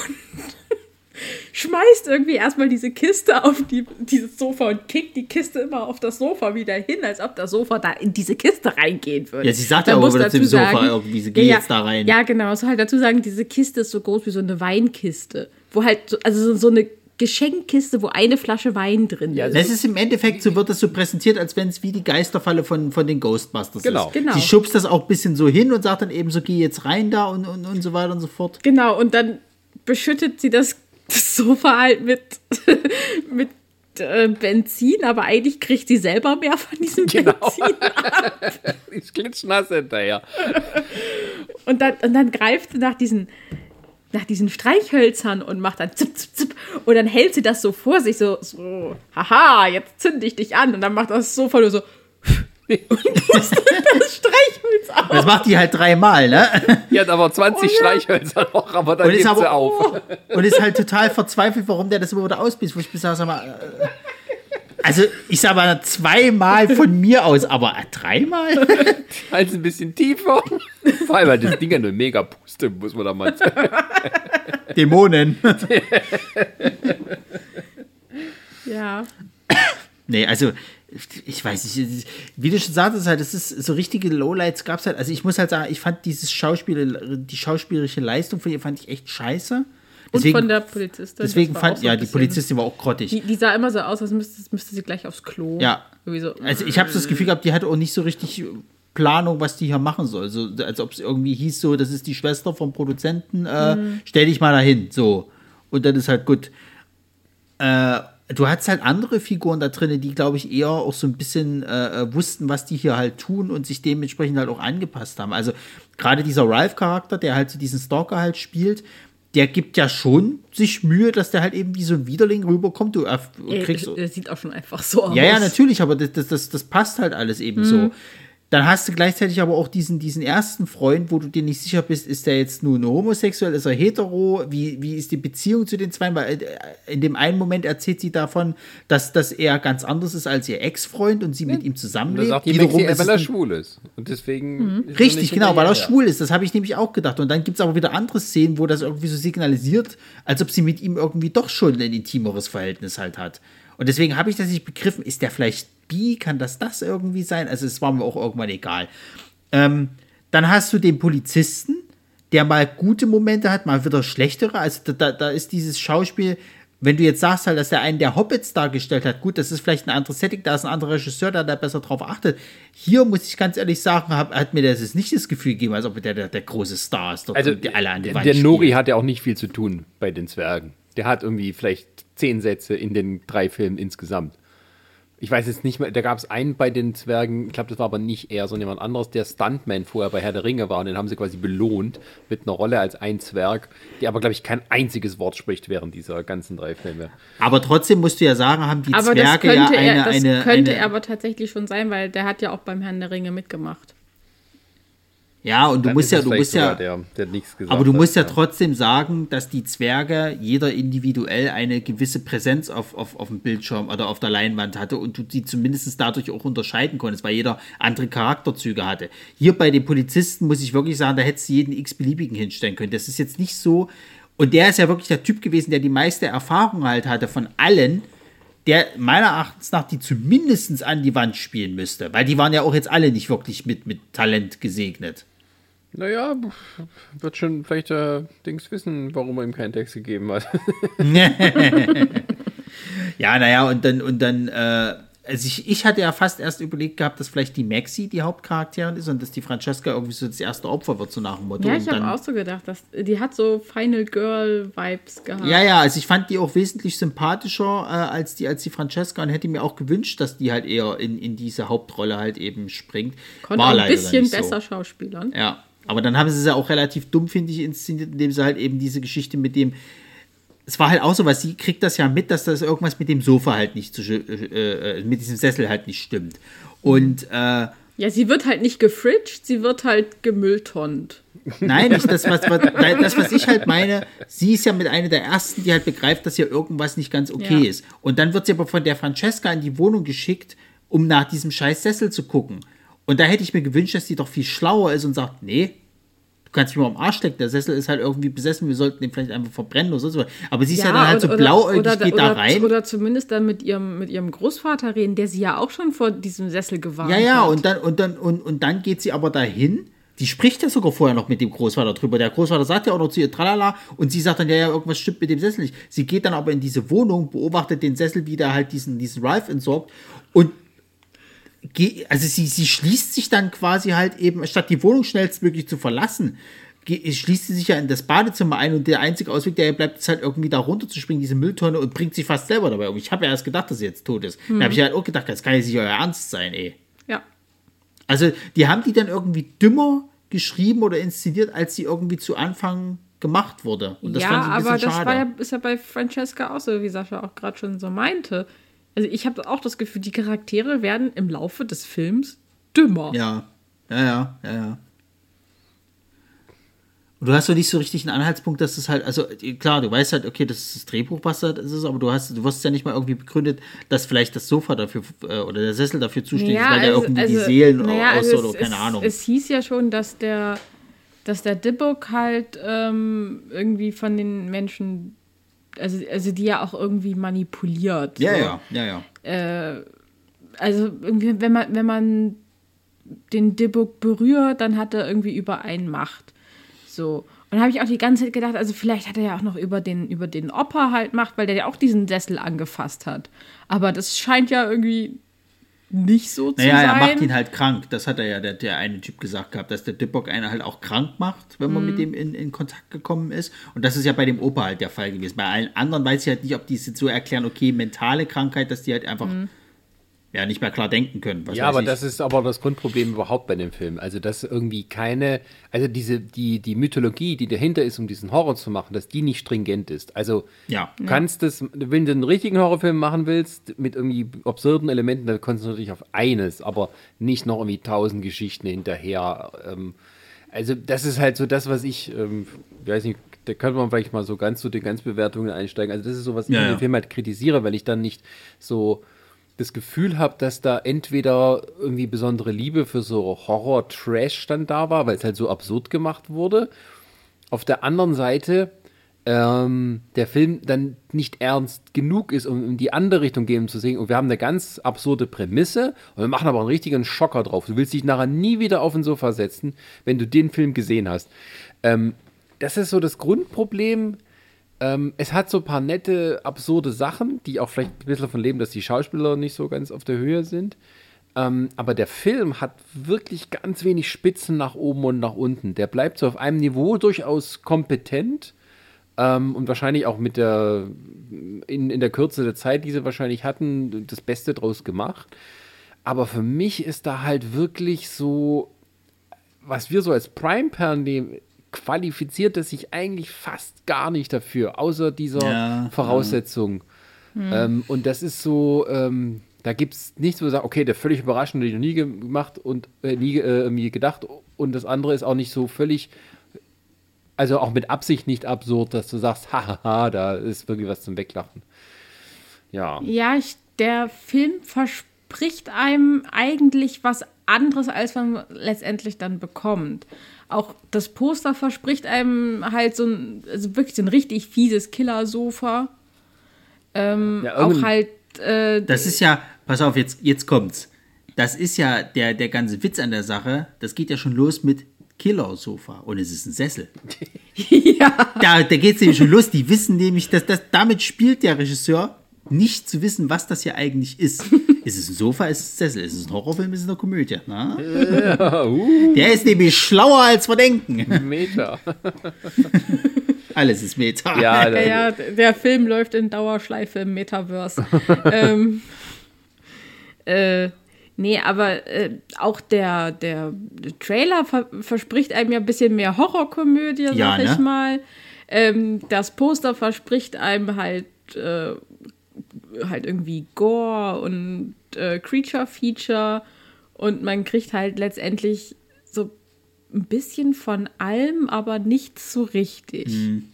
[1.53, 5.99] schmeißt irgendwie erstmal diese Kiste auf die, dieses Sofa und kickt die Kiste immer auf
[5.99, 9.47] das Sofa wieder hin, als ob das Sofa da in diese Kiste reingehen würde.
[9.49, 11.71] Ja, sie sagt ja auch muss über dem dazu Sofa irgendwie, sie geht ja, jetzt
[11.71, 12.07] da rein.
[12.07, 12.55] Ja, genau.
[12.55, 15.49] So halt dazu sagen, diese Kiste ist so groß wie so eine Weinkiste.
[15.71, 16.87] Wo halt, so, also so- so eine
[17.23, 19.55] Geschenkkiste, wo eine Flasche Wein drin Ja, ist.
[19.55, 22.65] Das ist im Endeffekt, so wird das so präsentiert, als wenn es wie die Geisterfalle
[22.65, 24.07] von, von den Ghostbusters Genau.
[24.09, 24.15] ist.
[24.15, 24.33] Genau.
[24.33, 26.85] Sie schubst das auch ein bisschen so hin und sagt dann eben so, geh jetzt
[26.85, 28.59] rein da und, und, und so weiter und so fort.
[28.65, 29.39] Genau, und dann
[29.85, 32.23] beschüttet sie das, das Sofa halt mit,
[33.33, 33.49] mit
[34.01, 37.35] äh, Benzin, aber eigentlich kriegt sie selber mehr von diesem Genau.
[37.35, 37.65] Benzin.
[38.93, 40.23] Die ist klitschnass hinterher.
[41.67, 43.29] Und dann, und dann greift sie nach diesen,
[44.13, 46.55] nach diesen Streichhölzern und macht dann zip, zip, zip.
[46.85, 50.57] Und dann hält sie das so vor sich, so, so haha, jetzt zünde ich dich
[50.57, 50.75] an.
[50.75, 51.83] Und dann macht das Sofa nur so
[52.69, 55.09] und pustet das Streichholz auf.
[55.11, 56.49] Das macht die halt dreimal, ne?
[56.91, 57.79] Die hat aber 20 Oh ja.
[57.79, 60.01] Streichhölzer noch, aber dann Und ist gibt sie auf.
[60.35, 62.75] und ist halt total verzweifelt, warum der das immer wieder ausbießt.
[62.77, 63.89] Wo ich bisher sag mal, äh,
[64.83, 68.55] also ich sag mal zweimal von mir aus, aber dreimal?
[69.33, 70.43] Halt ein bisschen tiefer.
[71.07, 73.69] Vor allem, weil das Ding ja eine mega Puste, muss man da mal sagen.
[74.77, 75.39] Dämonen.
[78.65, 79.05] Ja.
[80.07, 80.53] Nee, also
[81.27, 82.07] ich weiß nicht,
[82.37, 84.99] wie du schon sagtest, halt, das ist so richtige Lowlights gab es halt.
[84.99, 88.81] Also ich muss halt sagen, ich fand dieses Schauspiel, die schauspielerische Leistung von ihr fand
[88.81, 89.65] ich echt scheiße.
[90.13, 91.25] Und von der Polizistin.
[91.25, 93.11] Deswegen fand, so ja, die Polizistin war auch grottig.
[93.11, 95.59] Die, die sah immer so aus, als müsste, müsste sie gleich aufs Klo.
[95.61, 95.83] Ja.
[96.05, 96.35] So.
[96.43, 98.45] Also ich habe so das Gefühl gehabt, die hatte auch nicht so richtig
[98.95, 100.29] Planung, was die hier machen soll.
[100.29, 104.27] So, als ob es irgendwie hieß, so, das ist die Schwester vom Produzenten, äh, stell
[104.27, 104.89] dich mal dahin.
[104.91, 105.31] So.
[105.71, 106.51] Und dann ist halt gut.
[107.59, 111.15] Äh, du hattest halt andere Figuren da drin, die, glaube ich, eher auch so ein
[111.15, 115.19] bisschen äh, äh, wussten, was die hier halt tun und sich dementsprechend halt auch angepasst
[115.19, 115.33] haben.
[115.33, 115.53] Also
[115.97, 118.85] gerade dieser Ralph-Charakter, der halt so diesen Stalker halt spielt,
[119.35, 122.95] der gibt ja schon sich Mühe, dass der halt eben wie so ein Widerling rüberkommt.
[122.97, 123.05] Du
[123.65, 123.89] kriegst.
[123.97, 125.17] Der sieht auch schon einfach so aus.
[125.17, 127.65] Ja, ja, natürlich, aber das, das, das, das passt halt alles eben mhm.
[127.65, 127.91] so.
[128.53, 131.81] Dann hast du gleichzeitig aber auch diesen, diesen ersten Freund, wo du dir nicht sicher
[131.81, 135.79] bist, ist der jetzt nun homosexuell, ist er hetero, wie, wie ist die Beziehung zu
[135.79, 136.15] den zwei?
[136.15, 138.55] Weil äh, in dem einen Moment erzählt sie davon,
[138.89, 142.29] dass, dass er ganz anders ist als ihr Ex-Freund und sie mit ihm zusammenlebt.
[142.29, 143.81] sagt die Wiederum Maxi, weil er schwul ist.
[143.97, 144.59] Und deswegen.
[144.59, 144.85] Mhm.
[144.99, 146.21] Richtig, genau, weil er schwul ist.
[146.21, 147.21] Das habe ich nämlich auch gedacht.
[147.21, 149.97] Und dann gibt es aber wieder andere Szenen, wo das irgendwie so signalisiert,
[150.27, 153.41] als ob sie mit ihm irgendwie doch schon ein intimeres Verhältnis halt hat.
[153.79, 155.03] Und deswegen habe ich das nicht begriffen.
[155.03, 156.17] Ist der vielleicht bi?
[156.17, 157.49] Kann das das irgendwie sein?
[157.49, 158.89] Also es war mir auch irgendwann egal.
[159.53, 159.91] Ähm,
[160.31, 161.77] dann hast du den Polizisten,
[162.33, 164.59] der mal gute Momente hat, mal wieder schlechtere.
[164.59, 166.39] Also da, da ist dieses Schauspiel,
[166.81, 169.61] wenn du jetzt sagst halt, dass der einen der Hobbits dargestellt hat, gut, das ist
[169.61, 172.39] vielleicht ein anderes Setting, da ist ein anderer Regisseur, der da besser drauf achtet.
[172.73, 175.85] Hier muss ich ganz ehrlich sagen, hab, hat mir das nicht das Gefühl gegeben, als
[175.85, 177.35] ob der der, der große Star ist.
[177.37, 179.85] Also die alle an die Wand der Nori hat ja auch nicht viel zu tun
[180.01, 180.73] bei den Zwergen.
[180.97, 181.87] Der hat irgendwie vielleicht
[182.17, 184.35] zehn Sätze in den drei Filmen insgesamt
[185.23, 187.79] ich weiß jetzt nicht mehr, da gab es einen bei den Zwergen, ich glaube, das
[187.79, 190.81] war aber nicht er, sondern jemand anderes, der Stuntman vorher bei Herr der Ringe war
[190.81, 193.69] und den haben sie quasi belohnt mit einer Rolle als ein Zwerg,
[194.01, 197.11] der aber, glaube ich, kein einziges Wort spricht während dieser ganzen drei Filme.
[197.39, 200.41] Aber trotzdem musst du ja sagen, haben die aber Zwerge ja eine, er, das eine.
[200.43, 203.13] könnte eine, er aber tatsächlich schon sein, weil der hat ja auch beim Herrn der
[203.13, 203.92] Ringe mitgemacht.
[205.45, 207.27] Ja, und du Dann musst ja, du musst ja, der, der
[207.67, 212.71] aber du musst ja, ja trotzdem sagen, dass die Zwerge jeder individuell eine gewisse Präsenz
[212.71, 216.31] auf, auf, auf dem Bildschirm oder auf der Leinwand hatte und du die zumindest dadurch
[216.31, 219.11] auch unterscheiden konntest, weil jeder andere Charakterzüge hatte.
[219.37, 222.93] Hier bei den Polizisten muss ich wirklich sagen, da hättest du jeden x-beliebigen hinstellen können.
[222.93, 223.89] Das ist jetzt nicht so,
[224.37, 227.49] und der ist ja wirklich der Typ gewesen, der die meiste Erfahrung halt hatte von
[227.57, 228.03] allen,
[228.69, 232.63] der meiner Erachtens nach die zumindest an die Wand spielen müsste, weil die waren ja
[232.63, 235.27] auch jetzt alle nicht wirklich mit, mit Talent gesegnet.
[235.95, 236.35] Naja,
[237.19, 240.49] wird schon vielleicht der Dings wissen, warum er ihm keinen Text gegeben hat.
[243.19, 246.97] ja, naja, und dann, und dann, äh, also ich, ich hatte ja fast erst überlegt
[246.97, 250.41] gehabt, dass vielleicht die Maxi die Hauptcharakterin ist und dass die Francesca irgendwie so das
[250.41, 251.69] erste Opfer wird, so nach dem Motto.
[251.69, 255.45] Ja, ich habe auch so gedacht, dass die hat so Final Girl-Vibes gehabt.
[255.45, 259.23] Ja, ja, also ich fand die auch wesentlich sympathischer äh, als, die, als die Francesca
[259.23, 262.71] und hätte mir auch gewünscht, dass die halt eher in, in diese Hauptrolle halt eben
[262.71, 263.15] springt.
[263.43, 264.69] Konnte War ein bisschen besser so.
[264.69, 265.33] schauspielern.
[265.37, 265.63] Ja.
[265.87, 268.57] Aber dann haben sie es ja auch relativ dumm, finde ich, inszeniert, indem sie halt
[268.57, 269.73] eben diese Geschichte mit dem.
[270.65, 273.09] Es war halt auch so, was sie kriegt das ja mit, dass das irgendwas mit
[273.09, 276.39] dem Sofa halt nicht, zu, äh, äh, mit diesem Sessel halt nicht stimmt.
[276.83, 277.67] Und äh,
[277.99, 281.23] ja, sie wird halt nicht gefridged, sie wird halt gemülltonnt.
[281.61, 284.07] Nein, nicht das was, was, das, was ich halt meine.
[284.27, 287.31] Sie ist ja mit einer der ersten, die halt begreift, dass hier irgendwas nicht ganz
[287.31, 287.71] okay ja.
[287.71, 287.85] ist.
[288.01, 290.57] Und dann wird sie aber von der Francesca in die Wohnung geschickt,
[290.89, 292.61] um nach diesem scheiß Sessel zu gucken.
[293.07, 295.75] Und da hätte ich mir gewünscht, dass die doch viel schlauer ist und sagt, nee,
[296.45, 299.01] du kannst mich mal am Arsch stecken, der Sessel ist halt irgendwie besessen, wir sollten
[299.01, 300.25] den vielleicht einfach verbrennen oder so.
[300.51, 302.65] Aber sie ist ja, ja dann halt so blauäugig, oder, geht oder, da rein.
[302.65, 306.11] Oder zumindest dann mit ihrem, mit ihrem Großvater reden, der sie ja auch schon vor
[306.11, 307.21] diesem Sessel gewarnt hat.
[307.21, 307.51] Ja, ja, hat.
[307.51, 310.93] und dann, und, dann, und, und dann geht sie aber dahin die spricht ja sogar
[310.93, 312.19] vorher noch mit dem Großvater drüber.
[312.19, 314.69] Der Großvater sagt ja auch noch zu ihr tralala und sie sagt dann, ja, ja,
[314.69, 315.75] irgendwas stimmt mit dem Sessel nicht.
[315.89, 319.25] Sie geht dann aber in diese Wohnung, beobachtet den Sessel, wie der halt diesen, diesen
[319.25, 319.91] Ralph entsorgt
[320.33, 320.53] und
[322.09, 326.39] also sie, sie schließt sich dann quasi halt eben, statt die Wohnung schnellstmöglich zu verlassen,
[326.87, 329.99] schließt sie sich ja in das Badezimmer ein und der einzige Ausweg, der ihr bleibt,
[329.99, 332.89] ist halt irgendwie da runter zu springen, diese Mülltonne und bringt sich fast selber dabei
[332.89, 332.97] um.
[332.97, 334.39] Ich habe ja erst gedacht, dass sie jetzt tot ist.
[334.49, 334.59] Mhm.
[334.59, 336.75] Da habe ich halt auch gedacht, das kann ja nicht euer Ernst sein, ey.
[337.07, 337.23] Ja.
[338.09, 342.99] Also, die haben die dann irgendwie dümmer geschrieben oder inszeniert, als sie irgendwie zu Anfang
[343.21, 343.97] gemacht wurde.
[344.03, 345.07] Und das ja, fand ich ein aber das schade.
[345.07, 348.49] war ja, ist ja bei Francesca auch so, wie Sascha auch gerade schon so meinte.
[348.95, 352.39] Also ich habe auch das Gefühl, die Charaktere werden im Laufe des Films
[352.77, 353.13] dümmer.
[353.15, 353.49] Ja,
[353.91, 354.79] ja, ja, ja, ja.
[357.23, 359.27] Und du hast doch nicht so richtig einen Anhaltspunkt, dass das halt, also
[359.61, 362.37] klar, du weißt halt, okay, das ist das Drehbuch, was das ist, aber du hast,
[362.37, 365.73] du wirst ja nicht mal irgendwie begründet, dass vielleicht das Sofa dafür äh, oder der
[365.73, 368.49] Sessel dafür zuständig ja, ist, weil also, der irgendwie also, die Seelen naja, aus also
[368.49, 369.03] oder keine es, Ahnung.
[369.05, 370.59] Es hieß ja schon, dass der,
[371.23, 375.15] dass der Dibbock halt ähm, irgendwie von den Menschen
[375.79, 378.19] also, also die ja auch irgendwie manipuliert.
[378.19, 378.39] Ja, so.
[378.39, 379.03] ja, ja, ja.
[379.23, 379.85] Äh,
[380.59, 382.37] also irgendwie, wenn man, wenn man
[383.33, 386.33] den Dibuk berührt, dann hat er irgendwie über einen Macht.
[386.87, 387.27] So.
[387.51, 389.43] Und da habe ich auch die ganze Zeit gedacht, also vielleicht hat er ja auch
[389.43, 393.07] noch über den, über den Opa halt Macht, weil der ja auch diesen Sessel angefasst
[393.07, 393.29] hat.
[393.69, 395.19] Aber das scheint ja irgendwie
[395.93, 396.87] nicht so zu naja, sein.
[396.87, 397.91] Naja, er macht ihn halt krank.
[397.91, 400.63] Das hat er ja der, der eine Typ gesagt gehabt, dass der Dipbock einen halt
[400.63, 401.91] auch krank macht, wenn man mhm.
[401.91, 403.53] mit dem in, in Kontakt gekommen ist.
[403.75, 405.37] Und das ist ja bei dem Opa halt der Fall gewesen.
[405.37, 408.27] Bei allen anderen weiß ich halt nicht, ob die es jetzt so erklären, okay, mentale
[408.27, 409.49] Krankheit, dass die halt einfach mhm.
[410.33, 411.45] Ja nicht mehr klar denken können.
[411.53, 411.87] ja, aber ich.
[411.87, 413.99] das ist aber das Grundproblem überhaupt bei dem Film.
[413.99, 418.57] Also, dass irgendwie keine, also diese, die, die Mythologie, die dahinter ist, um diesen Horror
[418.57, 420.17] zu machen, dass die nicht stringent ist.
[420.17, 420.93] Also, ja.
[420.97, 425.41] du kannst das, wenn du einen richtigen Horrorfilm machen willst, mit irgendwie absurden Elementen, dann
[425.41, 429.53] konzentrierst du dich auf eines, aber nicht noch irgendwie tausend Geschichten hinterher.
[429.71, 429.95] Ähm,
[430.51, 432.47] also, das ist halt so das, was ich, ähm,
[432.87, 435.93] weiß nicht, da könnte man vielleicht mal so ganz zu den Ganzbewertungen einsteigen.
[435.93, 438.01] Also, das ist so, was ich ja, in dem Film halt kritisiere, weil ich dann
[438.01, 438.23] nicht
[438.59, 439.03] so
[439.57, 445.07] das Gefühl habe, dass da entweder irgendwie besondere Liebe für so Horror-Trash dann da war,
[445.07, 446.71] weil es halt so absurd gemacht wurde.
[447.51, 448.73] Auf der anderen Seite
[449.25, 453.79] ähm, der Film dann nicht ernst genug ist, um in die andere Richtung gehen zu
[453.79, 453.99] sehen.
[453.99, 457.67] Und wir haben eine ganz absurde Prämisse und wir machen aber einen richtigen Schocker drauf.
[457.67, 459.75] Du willst dich nachher nie wieder auf ein Sofa setzen,
[460.05, 461.29] wenn du den Film gesehen hast.
[461.83, 462.15] Ähm,
[462.59, 464.17] das ist so das Grundproblem
[464.83, 468.41] ähm, es hat so ein paar nette, absurde Sachen, die auch vielleicht ein bisschen davon
[468.41, 470.77] leben, dass die Schauspieler nicht so ganz auf der Höhe sind.
[471.37, 475.77] Ähm, aber der Film hat wirklich ganz wenig Spitzen nach oben und nach unten.
[475.77, 478.55] Der bleibt so auf einem Niveau durchaus kompetent
[479.17, 480.89] ähm, und wahrscheinlich auch mit der,
[481.69, 485.29] in, in der Kürze der Zeit, die sie wahrscheinlich hatten, das Beste draus gemacht.
[486.03, 488.73] Aber für mich ist da halt wirklich so,
[489.65, 491.37] was wir so als Prime-Perlen nehmen,
[491.73, 496.85] qualifiziert es sich eigentlich fast gar nicht dafür, außer dieser ja, Voraussetzung.
[497.35, 497.65] Ja.
[497.65, 500.95] Ähm, und das ist so, ähm, da gibt es nichts, wo du sagst, okay, der
[500.95, 504.27] völlig überraschende, den ich noch nie gemacht und äh, nie äh, irgendwie gedacht.
[504.57, 506.11] Und das andere ist auch nicht so völlig,
[507.37, 511.17] also auch mit Absicht nicht absurd, dass du sagst, hahaha, da ist wirklich was zum
[511.17, 511.63] Weglachen.
[512.71, 513.01] Ja.
[513.03, 520.07] Ja, ich, der Film verspricht einem eigentlich was anderes, als man letztendlich dann bekommt
[520.53, 525.89] auch das Poster verspricht einem halt so ein, also wirklich so ein richtig fieses Killersofa.
[526.95, 528.09] Ähm, ja, auch halt.
[528.39, 530.91] Äh, das ist ja, pass auf, jetzt, jetzt kommt's.
[531.37, 533.69] Das ist ja der, der ganze Witz an der Sache.
[533.81, 534.85] Das geht ja schon los mit
[535.19, 536.89] Killersofa und es ist ein Sessel.
[537.55, 538.33] ja.
[538.41, 539.51] Da, da geht es nämlich schon los.
[539.51, 543.77] Die wissen nämlich, dass das, damit spielt der Regisseur nicht zu wissen, was das hier
[543.77, 544.45] eigentlich ist.
[544.85, 546.97] ist es ein Sofa, ist es ein Sessel, ist es ein Horrorfilm, ist es eine
[546.97, 547.39] Komödie?
[547.47, 549.15] Ja, uh.
[549.15, 551.07] Der ist nämlich schlauer als wir denken.
[551.29, 551.79] Meta.
[553.55, 554.41] Alles ist Meta.
[554.41, 557.87] Ja, ja, der Film läuft in Dauerschleife im Metaverse.
[558.25, 558.83] ähm,
[560.25, 560.71] äh,
[561.17, 563.53] nee, aber äh, auch der, der
[564.01, 567.65] Trailer ver verspricht einem ja ein bisschen mehr Horrorkomödie, sag ja, ich ne?
[567.65, 568.01] mal.
[568.49, 571.75] Ähm, das Poster verspricht einem halt äh,
[572.89, 576.43] halt irgendwie Gore und äh, Creature-Feature
[576.95, 579.31] und man kriegt halt letztendlich so
[579.93, 583.09] ein bisschen von allem, aber nichts so richtig.
[583.09, 583.49] Mhm.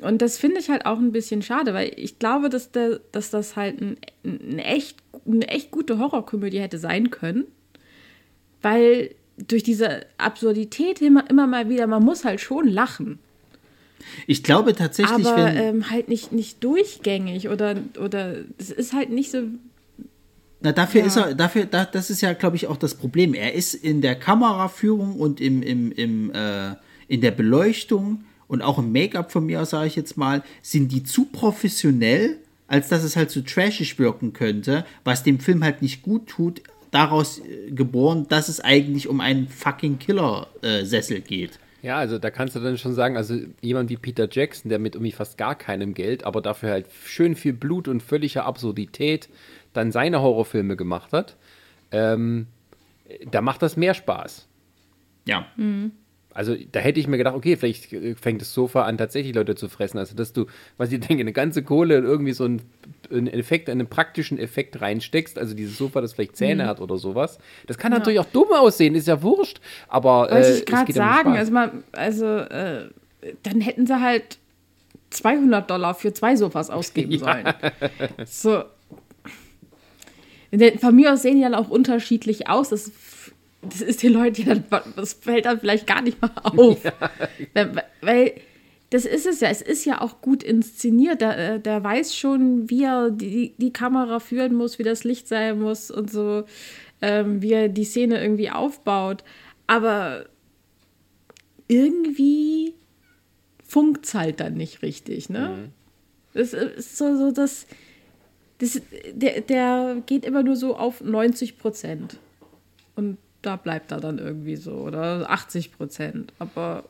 [0.00, 3.30] Und das finde ich halt auch ein bisschen schade, weil ich glaube, dass, der, dass
[3.30, 7.44] das halt ein, ein echt, eine echt gute Horrorkomödie hätte sein können.
[8.62, 13.20] Weil durch diese Absurdität immer, immer mal wieder, man muss halt schon lachen.
[14.26, 19.10] Ich glaube tatsächlich, aber wenn, ähm, halt nicht, nicht durchgängig oder oder es ist halt
[19.10, 19.42] nicht so.
[20.60, 21.06] Na, dafür ja.
[21.06, 23.34] ist er, dafür, da, das ist ja, glaube ich, auch das Problem.
[23.34, 26.74] Er ist in der Kameraführung und im, im, im, äh,
[27.08, 31.02] in der Beleuchtung und auch im Make-up von mir, sage ich jetzt mal, sind die
[31.02, 32.36] zu professionell,
[32.68, 36.62] als dass es halt so trashig wirken könnte, was dem Film halt nicht gut tut,
[36.92, 41.58] daraus äh, geboren, dass es eigentlich um einen fucking Killer-Sessel äh, geht.
[41.82, 44.94] Ja, also da kannst du dann schon sagen, also jemand wie Peter Jackson, der mit
[44.94, 49.28] irgendwie fast gar keinem Geld, aber dafür halt schön viel Blut und völliger Absurdität
[49.72, 51.36] dann seine Horrorfilme gemacht hat,
[51.90, 52.46] ähm,
[53.30, 54.46] da macht das mehr Spaß.
[55.26, 55.46] Ja.
[55.56, 55.92] Mhm.
[56.34, 57.88] Also da hätte ich mir gedacht, okay, vielleicht
[58.20, 59.98] fängt das Sofa an, tatsächlich Leute zu fressen.
[59.98, 62.62] Also dass du, was ich denke, eine ganze Kohle in irgendwie so einen,
[63.10, 66.68] einen Effekt, einen praktischen Effekt reinsteckst, also dieses Sofa, das vielleicht Zähne mhm.
[66.68, 67.38] hat oder sowas.
[67.66, 67.98] Das kann ja.
[67.98, 69.60] natürlich auch dumm aussehen, ist ja wurscht.
[69.88, 72.88] Aber äh, ich gerade sagen, also, man, also äh,
[73.42, 74.38] dann hätten sie halt
[75.10, 77.18] 200 Dollar für zwei Sofas ausgeben ja.
[77.18, 77.54] sollen.
[78.26, 78.64] So.
[80.80, 82.70] Von mir aus sehen die dann auch unterschiedlich aus.
[82.70, 82.90] Das
[83.62, 86.84] das ist den Leuten ja, das fällt dann vielleicht gar nicht mal auf.
[86.84, 87.72] Ja.
[88.00, 88.34] Weil,
[88.90, 91.20] das ist es ja, es ist ja auch gut inszeniert.
[91.20, 95.28] Der, äh, der weiß schon, wie er die, die Kamera führen muss, wie das Licht
[95.28, 96.44] sein muss und so,
[97.00, 99.24] ähm, wie er die Szene irgendwie aufbaut.
[99.66, 100.26] Aber
[101.68, 102.74] irgendwie
[103.64, 105.48] funkt es halt dann nicht richtig, ne?
[105.48, 105.72] Mhm.
[106.34, 107.66] Das ist so, so das,
[108.58, 108.80] das
[109.14, 112.18] der, der geht immer nur so auf 90 Prozent.
[112.94, 116.32] Und da bleibt er dann irgendwie so oder 80 Prozent.
[116.38, 116.84] Aber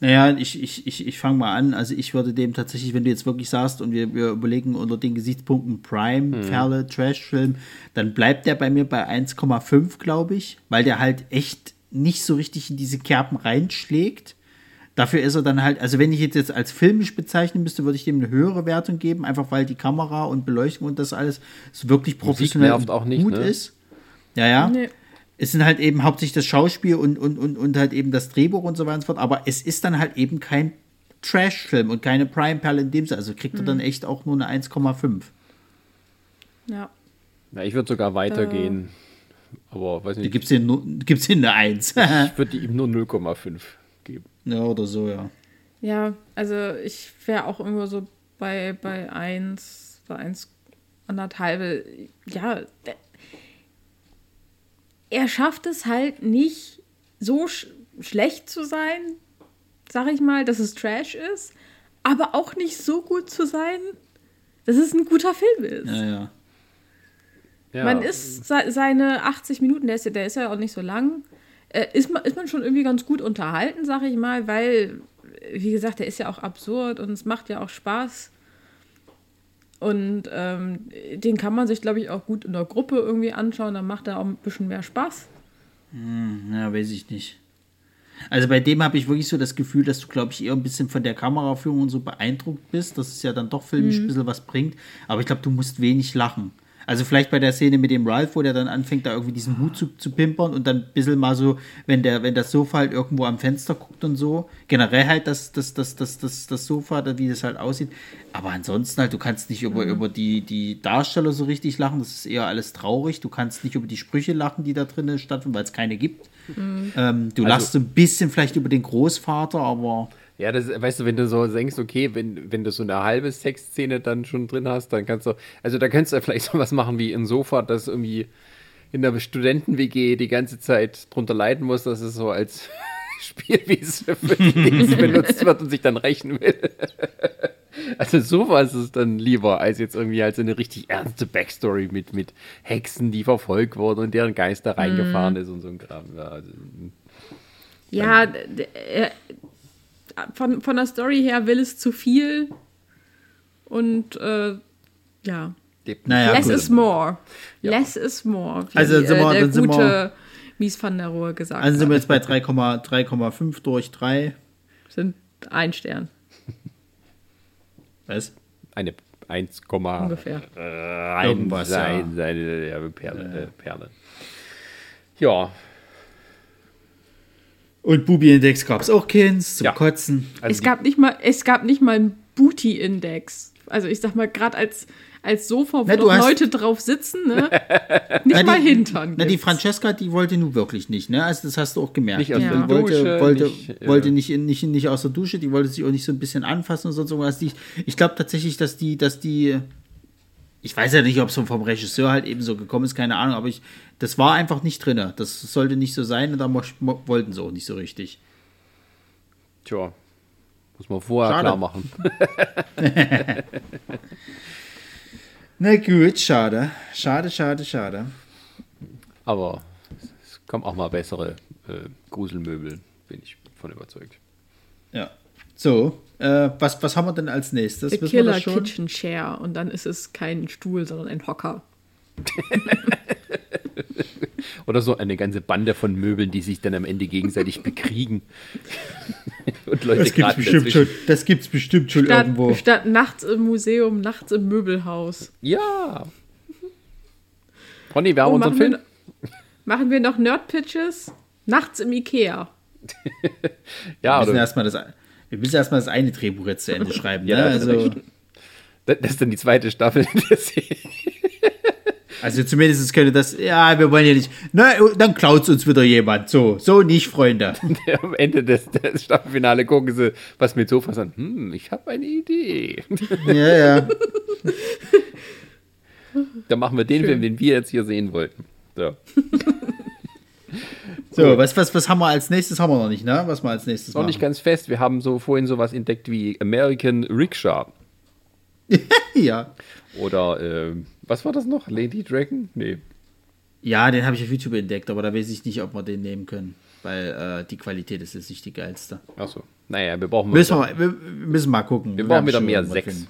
[0.00, 1.74] Naja, ich, ich, ich, ich fange mal an.
[1.74, 4.96] Also ich würde dem tatsächlich, wenn du jetzt wirklich sagst und wir, wir überlegen unter
[4.96, 6.40] den Gesichtspunkten Prime, Mhm.
[6.42, 7.56] Perle, Trash-Film,
[7.94, 12.36] dann bleibt der bei mir bei 1,5, glaube ich, weil der halt echt nicht so
[12.36, 14.36] richtig in diese Kerben reinschlägt.
[14.94, 17.96] Dafür ist er dann halt, also wenn ich jetzt, jetzt als filmisch bezeichnen müsste, würde
[17.96, 21.40] ich dem eine höhere Wertung geben, einfach weil die Kamera und Beleuchtung und das alles
[21.72, 23.40] so wirklich professionell nervt und auch nicht, gut ne?
[23.40, 23.74] ist.
[24.38, 24.68] Ja, ja.
[24.68, 24.88] Nee.
[25.36, 28.64] Es sind halt eben hauptsächlich das Schauspiel und, und, und, und halt eben das Drehbuch
[28.64, 30.72] und so weiter und so fort, aber es ist dann halt eben kein
[31.22, 33.18] Trash-Film und keine Prime-Perle in dem Sinne.
[33.18, 35.22] Also kriegt er dann echt auch nur eine 1,5.
[36.66, 36.90] Ja.
[37.52, 38.88] Na, ich würde sogar weitergehen.
[39.70, 41.90] Aber weiß Da nicht, gibt es nur, gibt's hin eine 1.
[41.96, 43.60] ich würde ihm nur 0,5
[44.04, 44.24] geben.
[44.44, 45.30] ja, oder so, ja.
[45.80, 48.06] Ja, also ich wäre auch irgendwo so
[48.38, 50.48] bei, bei 1, bei 1,
[51.06, 51.84] anderthalb.
[52.26, 52.96] Ja, der-
[55.10, 56.82] er schafft es halt nicht
[57.20, 57.66] so sch
[58.00, 59.00] schlecht zu sein,
[59.90, 61.52] sag ich mal, dass es Trash ist,
[62.04, 63.80] aber auch nicht so gut zu sein,
[64.66, 65.86] dass es ein guter Film ist.
[65.90, 66.30] Ja, ja.
[67.72, 70.72] Ja, Man ist se- seine 80 Minuten, der ist, ja- der ist ja auch nicht
[70.72, 71.24] so lang,
[71.70, 75.00] äh, ist, man, ist man schon irgendwie ganz gut unterhalten, sag ich mal, weil,
[75.52, 78.30] wie gesagt, der ist ja auch absurd und es macht ja auch Spaß.
[79.80, 83.74] Und ähm, den kann man sich, glaube ich, auch gut in der Gruppe irgendwie anschauen,
[83.74, 85.28] dann macht er auch ein bisschen mehr Spaß.
[86.52, 87.38] Ja, weiß ich nicht.
[88.30, 90.62] Also bei dem habe ich wirklich so das Gefühl, dass du, glaube ich, eher ein
[90.62, 94.08] bisschen von der Kameraführung und so beeindruckt bist, dass es ja dann doch filmisch ein
[94.08, 94.74] bisschen was bringt.
[95.06, 96.50] Aber ich glaube, du musst wenig lachen.
[96.88, 99.58] Also vielleicht bei der Szene mit dem Ralph, wo der dann anfängt, da irgendwie diesen
[99.58, 102.78] Hut zu, zu pimpern und dann ein bisschen mal so, wenn der, wenn das Sofa
[102.78, 104.48] halt irgendwo am Fenster guckt und so.
[104.68, 107.90] Generell halt das, das, das, das, das, das Sofa, da, wie das halt aussieht.
[108.32, 112.08] Aber ansonsten halt, du kannst nicht über, über die, die Darsteller so richtig lachen, das
[112.08, 113.20] ist eher alles traurig.
[113.20, 116.30] Du kannst nicht über die Sprüche lachen, die da drinnen stattfinden, weil es keine gibt.
[116.96, 120.08] Ähm, du lachst so ein bisschen vielleicht über den Großvater, aber
[120.38, 123.30] Ja, das, weißt du, wenn du so denkst, okay, wenn, wenn du so eine halbe
[123.32, 125.34] Sexszene dann schon drin hast, dann kannst du,
[125.64, 128.28] also da könntest du vielleicht so was machen wie ein Sofa, das irgendwie
[128.92, 132.68] in der Studenten-WG die ganze Zeit drunter leiden muss, dass es so als
[133.20, 136.70] Spielwiese für die Dings benutzt wird und sich dann rächen will.
[137.98, 142.12] Also sowas ist dann lieber, als jetzt irgendwie halt so eine richtig ernste Backstory mit,
[142.12, 142.32] mit
[142.62, 146.04] Hexen, die verfolgt wurden und deren Geist da reingefahren ist und so ein Kram.
[146.16, 146.48] Ja, also,
[147.90, 149.10] Ja, d- er,
[150.34, 152.48] von, von der Story her will es zu viel.
[153.64, 154.54] Und äh,
[155.24, 155.54] ja.
[156.06, 156.54] naja, Less gut.
[156.54, 157.18] is more.
[157.62, 158.66] Less is more.
[158.72, 160.12] Wie Also sind wir- äh, der sind wir- gute
[160.58, 162.40] Mies van der Rohe gesagt Also sind wir jetzt bei 3,-
[162.82, 164.34] 3,5 durch 3.
[164.88, 165.14] Sind
[165.50, 166.08] ein Stern
[168.06, 168.32] Was?
[168.74, 168.94] eine
[169.28, 170.42] 1, ungefähr.
[170.56, 173.90] rein Irgendwas, sein, seine ja, Perle, Äh, Perle.
[175.18, 175.50] Ja,
[177.88, 179.72] Und Bubi-Index gab es auch keins zum Ja.
[179.72, 180.26] Kotzen.
[180.42, 183.54] also es, gab nicht mal, es gab nicht mal einen Booty-Index.
[183.66, 184.86] Also ich sag mal, gerade als,
[185.22, 187.48] als Sofa, wo Na, Leute drauf sitzen, ne?
[188.24, 189.14] nicht Na, mal die- Hintern.
[189.16, 189.44] Na, die gibt's.
[189.44, 191.24] Francesca, die wollte nun wirklich nicht, ne?
[191.24, 192.18] Also das hast du auch gemerkt.
[192.18, 195.00] Nicht aus die der wollte, Dusche, wollte, nicht, äh, wollte nicht, in, nicht, nicht aus
[195.00, 197.38] der Dusche, die wollte sich auch nicht so ein bisschen anfassen und sonst irgendwas.
[197.38, 197.52] Die,
[197.86, 199.60] ich glaube tatsächlich, dass die, dass die,
[200.62, 203.34] ich weiß ja nicht, ob es vom Regisseur halt eben so gekommen ist, keine Ahnung,
[203.34, 203.62] aber ich,
[203.98, 205.12] das war einfach nicht drin.
[205.16, 208.18] Das sollte nicht so sein und da wollten sie auch nicht so richtig.
[209.64, 209.92] tja,
[210.78, 211.42] muss man vorher Schade.
[211.42, 211.90] klar machen.
[215.60, 216.70] Na gut, schade.
[216.94, 218.06] Schade, schade, schade.
[219.24, 219.62] Aber
[220.22, 221.34] es kommen auch mal bessere
[221.66, 222.78] äh, Gruselmöbel,
[223.08, 224.18] bin ich von überzeugt.
[224.92, 225.10] Ja.
[225.56, 227.90] So, äh, was, was haben wir denn als nächstes?
[227.92, 228.54] The Wissen wir Killer das schon?
[228.62, 229.38] Kitchen Chair.
[229.40, 231.62] Und dann ist es kein Stuhl, sondern ein Hocker.
[234.66, 238.22] Oder so eine ganze Bande von Möbeln, die sich dann am Ende gegenseitig bekriegen.
[239.66, 242.54] Und Leute Das gibt's bestimmt schon, das gibt's bestimmt schon Statt, irgendwo.
[242.54, 245.32] statt nachts im Museum, nachts im Möbelhaus.
[245.40, 246.06] Ja.
[247.94, 248.72] Ronny, wir haben Oh, unseren machen, Film.
[249.22, 249.30] wir,
[249.64, 251.12] machen wir noch Nerd-Pitches?
[251.46, 252.48] Nachts im Ikea.
[254.02, 254.74] Ja, Wir müssen erstmal das,
[255.30, 257.26] wir müssen erstmal das eine Drehbuch jetzt zu Ende schreiben.
[257.26, 257.44] Ja, ne?
[257.44, 257.90] also,
[258.86, 260.76] das ist dann die zweite Staffel der Serie.
[262.22, 266.30] also zumindest könnte das, ja, wir wollen ja nicht, na, dann klaut uns wieder jemand.
[266.30, 267.54] So, so nicht, Freunde.
[268.02, 271.12] Am Ende des, des Staffelfinale gucken sie, was mit Sofas an.
[271.16, 272.82] Hm, ich habe eine Idee.
[273.26, 273.88] ja, ja.
[276.48, 278.44] Dann machen wir den Film, den wir jetzt hier sehen wollten.
[278.74, 278.96] So.
[281.18, 282.58] So, was, was, was haben wir als nächstes?
[282.60, 283.24] Haben wir noch nicht, ne?
[283.26, 284.06] Was wir als nächstes Noch machen.
[284.06, 284.68] nicht ganz fest.
[284.68, 287.66] Wir haben so vorhin sowas entdeckt wie American Rickshaw.
[289.14, 289.54] ja.
[289.98, 291.68] Oder, äh, was war das noch?
[291.68, 292.48] Lady Dragon?
[292.54, 292.78] Nee.
[293.62, 296.02] Ja, den habe ich auf YouTube entdeckt, aber da weiß ich nicht, ob wir den
[296.02, 296.54] nehmen können.
[296.82, 299.00] weil äh, die Qualität ist jetzt nicht die geilste.
[299.16, 299.42] Achso.
[299.68, 301.96] Naja, wir brauchen Müssen wir, wir müssen mal gucken.
[301.96, 303.08] wir brauchen wieder mehr finden.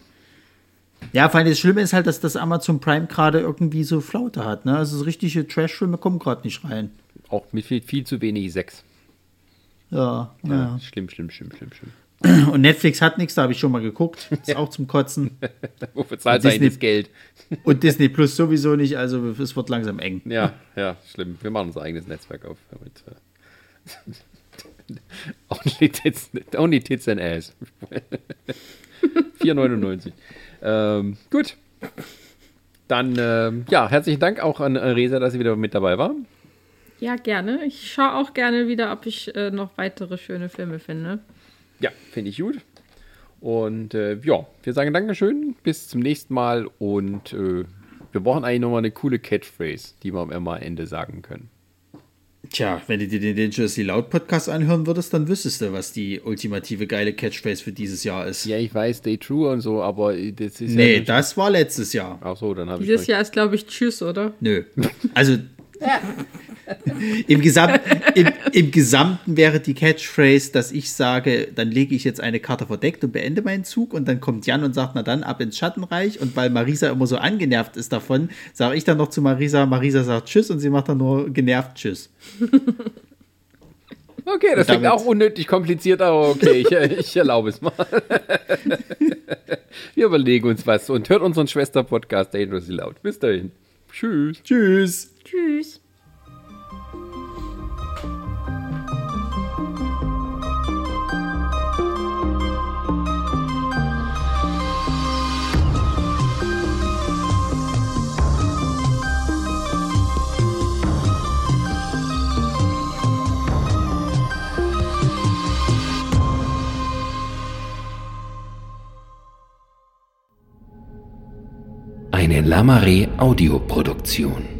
[1.12, 4.44] Ja, vor allem das Schlimme ist halt, dass das Amazon Prime gerade irgendwie so Flaute
[4.44, 4.64] hat.
[4.64, 4.76] Ne?
[4.76, 6.90] Also so richtige Trash-Filme kommen gerade nicht rein.
[7.28, 8.82] Auch mit viel, viel zu wenig Sex.
[9.90, 10.78] Ja, ja.
[10.80, 11.92] Schlimm, schlimm, schlimm, schlimm, schlimm.
[12.52, 14.28] Und Netflix hat nichts, da habe ich schon mal geguckt.
[14.46, 15.38] Ist auch zum Kotzen.
[15.94, 17.10] Wofür zahlt Disney- das Geld?
[17.64, 20.20] Und Disney Plus sowieso nicht, also es wird langsam eng.
[20.26, 21.38] Ja, ja, schlimm.
[21.40, 22.58] Wir machen unser eigenes Netzwerk auf.
[22.70, 24.12] Damit, äh,
[25.48, 27.54] only, tits, only Tits and Ass.
[29.40, 30.12] 4,99.
[30.62, 31.56] Ähm, gut.
[32.88, 36.14] Dann, ähm, ja, herzlichen Dank auch an Resa, dass sie wieder mit dabei war.
[37.00, 37.64] Ja, gerne.
[37.64, 41.20] Ich schaue auch gerne wieder, ob ich äh, noch weitere schöne Filme finde.
[41.80, 42.58] Ja, finde ich gut.
[43.40, 47.64] Und äh, ja, wir sagen Dankeschön, bis zum nächsten Mal und äh,
[48.10, 51.50] wir brauchen eigentlich nochmal eine coole Catchphrase, die wir am Ende sagen können.
[52.50, 56.20] Tja, wenn du dir den Dangerously Loud Podcast anhören würdest, dann wüsstest du, was die
[56.20, 58.44] ultimative geile Catchphrase für dieses Jahr ist.
[58.46, 61.00] Ja, ich weiß, Stay True und so, aber das ist nee, ja.
[61.00, 62.18] das war letztes Jahr.
[62.22, 62.88] Ach so, dann habe ich.
[62.88, 64.32] Dieses Jahr ist, glaube ich, Tschüss, oder?
[64.40, 64.64] Nö.
[65.14, 65.36] Also
[67.26, 67.80] im, Gesamt,
[68.14, 72.66] im, im Gesamten wäre die Catchphrase, dass ich sage, dann lege ich jetzt eine Karte
[72.66, 75.56] verdeckt und beende meinen Zug und dann kommt Jan und sagt, na dann ab ins
[75.56, 79.66] Schattenreich und weil Marisa immer so angenervt ist davon, sage ich dann noch zu Marisa,
[79.66, 82.10] Marisa sagt Tschüss und sie macht dann nur genervt Tschüss.
[84.34, 87.72] Okay, das klingt auch unnötig kompliziert, aber okay, ich, ich erlaube es mal.
[89.94, 93.02] Wir überlegen uns was und hört unseren Schwester-Podcast Dangerously Loud.
[93.02, 93.52] Bis dahin.
[93.90, 94.42] Tschüss.
[94.42, 95.14] Tschüss.
[95.28, 95.80] Tschüss.
[122.10, 124.57] Eine Lamare Audioproduktion.